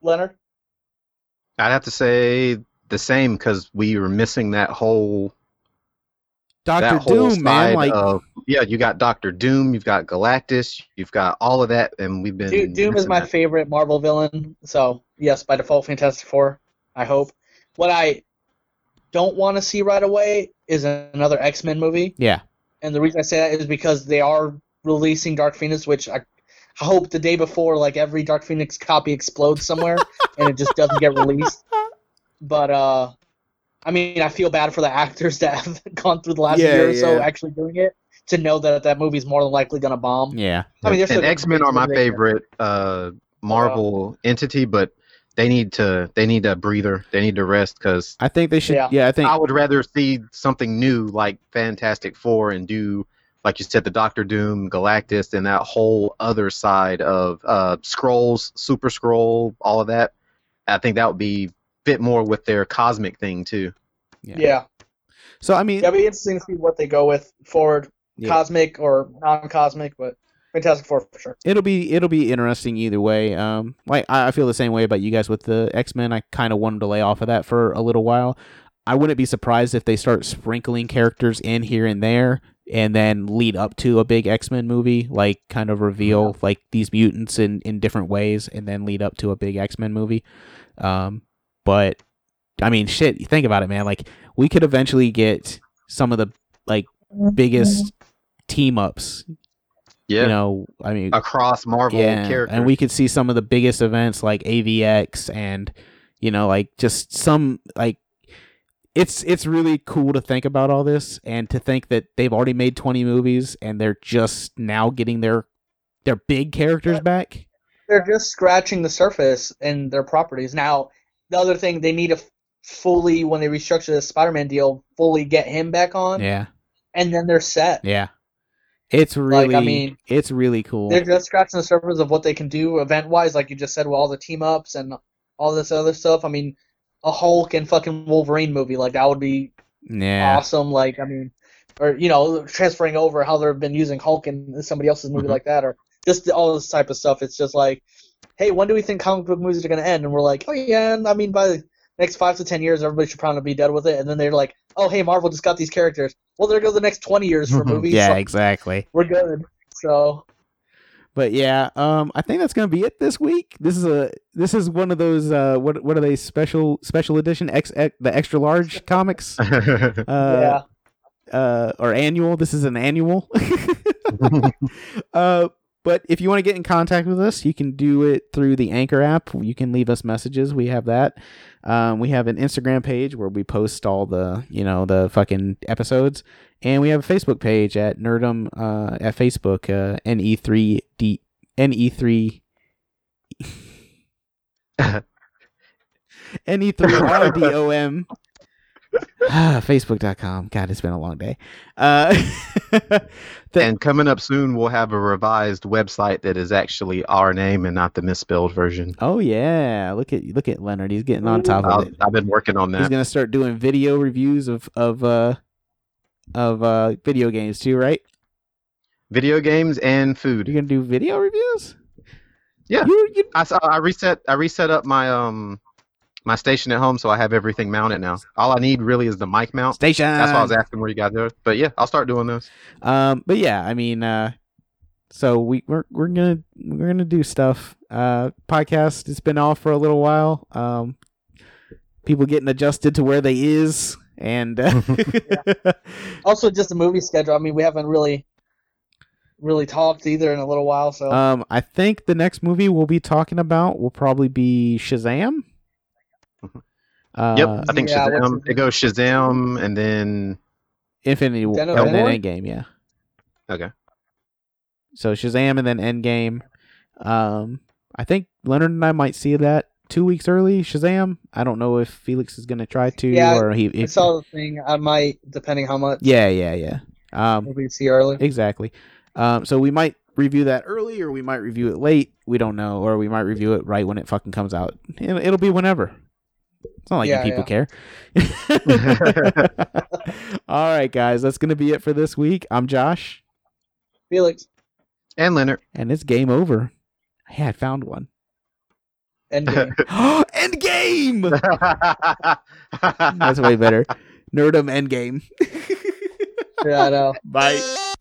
[0.00, 0.34] Leonard.
[1.58, 2.58] I'd have to say
[2.88, 5.32] the same because we were missing that whole
[6.64, 8.62] dr that whole doom man side like of yeah.
[8.62, 12.50] You got Doctor Doom, you've got Galactus, you've got all of that, and we've been
[12.50, 13.28] Do- Doom is my that.
[13.28, 16.58] favorite Marvel villain, so yes, by default, Fantastic Four.
[16.96, 17.30] I hope.
[17.76, 18.22] What I
[19.12, 22.40] don't want to see right away is another X Men movie, yeah
[22.82, 24.54] and the reason I say that is because they are
[24.84, 26.16] releasing Dark Phoenix, which I,
[26.80, 30.06] I hope the day before, like every Dark Phoenix copy explodes somewhere
[30.38, 31.64] and it just doesn't get released.
[32.40, 33.12] But uh,
[33.84, 36.72] I mean, I feel bad for the actors that have gone through the last Yeah,
[36.72, 37.92] year or so actually doing it
[38.28, 40.36] to know that that movie's more than likely gonna bomb.
[40.38, 43.10] yeah I mean, and X Men are my favorite uh,
[43.42, 44.90] Marvel entity, but
[45.34, 47.04] they need to they need a breather.
[47.10, 49.08] They need to rest because i think they should yeah, Yeah.
[49.08, 53.06] i think I would rather see something new like Fantastic Four and do
[53.44, 58.52] like you said the Doctor Doom, Galactus, and that whole other side of uh, Skrulls,
[58.56, 60.12] Super Skrull, all of that.
[60.68, 61.50] I think that would be
[61.84, 63.72] fit more with their cosmic thing too.
[64.22, 64.36] yeah.
[64.38, 64.62] Yeah.
[65.40, 68.28] so i mean Yeah, it'll be interesting to see what they go with forward, Yeah.
[68.28, 70.16] cosmic or non-cosmic, but
[70.52, 71.36] Fantastic Four for sure.
[71.44, 73.34] it'll be it'll be interesting either way.
[73.34, 76.12] Um, like I, I feel the same way about you guys with the X Men.
[76.12, 78.36] I kind of wanted to lay off of that for a little while.
[78.86, 82.40] I wouldn't be surprised if they start sprinkling characters in here and there,
[82.70, 86.60] and then lead up to a big X Men movie, like kind of reveal like
[86.72, 89.92] these mutants in in different ways, and then lead up to a big X Men
[89.92, 90.22] movie.
[90.78, 91.22] Um,
[91.64, 92.02] but
[92.60, 93.84] I mean, shit, think about it, man.
[93.84, 96.28] Like we could eventually get some of the
[96.66, 96.86] like
[97.34, 97.92] biggest
[98.48, 99.24] team ups.
[100.08, 102.54] Yeah, You know, I mean, across Marvel yeah, characters.
[102.56, 105.72] and we could see some of the biggest events like AVX and
[106.20, 107.98] you know like just some like
[108.94, 112.52] it's it's really cool to think about all this and to think that they've already
[112.52, 115.46] made 20 movies and they're just now getting their
[116.04, 117.46] their big characters back.
[117.88, 120.52] They're just scratching the surface in their properties.
[120.54, 120.90] Now,
[121.30, 122.20] the other thing they need to
[122.64, 126.46] fully, when they restructure the Spider-Man deal, fully get him back on, Yeah.
[126.94, 127.84] and then they're set.
[127.84, 128.08] Yeah.
[128.92, 130.88] It's Like, really I mean, it's really cool.
[130.90, 133.86] They're just scratching the surface of what they can do event-wise, like you just said,
[133.86, 134.94] with all the team-ups and
[135.38, 136.24] all this other stuff.
[136.24, 136.56] I mean,
[137.04, 140.36] a Hulk and fucking Wolverine movie, like that would be Yeah.
[140.36, 140.70] awesome.
[140.70, 141.32] Like, I mean,
[141.80, 145.30] or you know, transferring over how they've been using Hulk in somebody else's movie Mhm.
[145.30, 145.76] like that, or
[146.06, 147.22] just all this type of stuff.
[147.22, 147.82] It's just like,
[148.36, 150.04] hey, when do we think comic book movies are going to end?
[150.04, 151.64] And we're like, oh yeah, and I mean, by the
[152.02, 153.98] next five to ten years, everybody should probably be done with it.
[153.98, 156.14] And then they're like, oh hey, Marvel just got these characters.
[156.36, 157.94] Well, there go the next twenty years for movies.
[157.94, 158.88] Yeah, so exactly.
[158.92, 159.44] we're good.
[159.76, 160.24] So
[161.14, 163.56] But yeah, um, I think that's gonna be it this week.
[163.60, 167.18] This is a this is one of those uh, what what are they special special
[167.18, 170.62] edition X, X the extra large comics uh, yeah,
[171.32, 172.36] uh, or annual.
[172.36, 173.28] This is an annual.
[175.14, 175.48] uh,
[175.84, 178.56] but if you want to get in contact with us, you can do it through
[178.56, 179.30] the Anchor app.
[179.34, 180.54] You can leave us messages.
[180.54, 181.18] We have that.
[181.64, 185.58] Um, we have an Instagram page where we post all the you know the fucking
[185.68, 186.24] episodes,
[186.62, 191.20] and we have a Facebook page at Nerdum uh, at Facebook uh, ne three d
[191.56, 192.42] ne three
[196.46, 198.06] ne three r d o m
[199.22, 200.48] Facebook.com.
[200.50, 201.36] God, it's been a long day.
[201.76, 202.12] Uh,
[202.70, 203.08] the-
[203.54, 207.74] and coming up soon, we'll have a revised website that is actually our name and
[207.74, 208.94] not the misspelled version.
[208.98, 210.90] oh yeah, look at look at Leonard.
[210.90, 211.94] He's getting on top of I'll, it.
[212.00, 212.80] I've been working on that.
[212.80, 215.36] He's gonna start doing video reviews of of uh
[216.34, 218.02] of uh video games too, right?
[219.10, 220.48] Video games and food.
[220.48, 221.76] You're gonna do video reviews?
[222.68, 222.84] Yeah.
[222.86, 225.60] You, you, I, I reset I reset up my um
[226.24, 228.18] my station at home, so I have everything mounted now.
[228.36, 229.74] All I need really is the mic mount.
[229.74, 230.04] station.
[230.04, 231.32] That's why I was asking where you got those.
[231.44, 232.50] But yeah, I'll start doing those.
[232.80, 234.32] Um, but yeah, I mean, uh,
[235.10, 237.76] so we we're we're gonna we're gonna do stuff.
[237.90, 239.08] Uh, podcast.
[239.08, 240.46] It's been off for a little while.
[240.52, 240.96] Um,
[242.06, 244.80] people getting adjusted to where they is, and uh,
[246.24, 247.34] also just the movie schedule.
[247.34, 248.26] I mean, we haven't really
[249.42, 250.92] really talked either in a little while.
[250.92, 255.42] So um, I think the next movie we'll be talking about will probably be Shazam.
[257.14, 258.38] Uh, yep, I think yeah, Shazam.
[258.46, 260.38] it- It goes Shazam, and then
[261.04, 262.46] Infinity War Then and then Endgame.
[262.46, 262.64] Yeah.
[263.50, 263.70] okay.
[264.94, 266.40] So Shazam and then Endgame.
[267.00, 267.60] Um,
[267.96, 270.62] I think Leonard and I might see that two weeks early.
[270.62, 271.18] Shazam.
[271.32, 273.82] I don't know if Felix is gonna try to Yeah, or he.
[273.82, 274.62] I saw the thing.
[274.66, 275.98] I might, depending how much.
[276.02, 276.80] yeah, yeah, yeah.
[277.12, 278.16] Um, Maybe see early.
[278.20, 278.72] exactly.
[279.16, 282.14] Um, so we might review that early, or we might review it late.
[282.26, 284.78] We don't know, or we might review it right when it fucking comes out.
[284.98, 285.94] It'll, it'll be whenever.
[286.64, 287.68] It's not like Yeah, you people care.
[290.48, 292.46] All right, guys, that's gonna be it for this week.
[292.50, 293.22] I'm Josh,
[294.10, 294.48] Felix,
[295.16, 295.60] And Leonard.
[295.74, 296.72] and it's game over.
[297.28, 298.08] Hey, I found one.
[299.30, 299.72] End game.
[300.34, 301.20] end game.
[301.32, 301.40] That's
[303.40, 303.86] way better.
[304.36, 305.22] Nerdum Endgame.
[306.66, 307.14] yeah, I know.
[307.24, 307.60] Bye.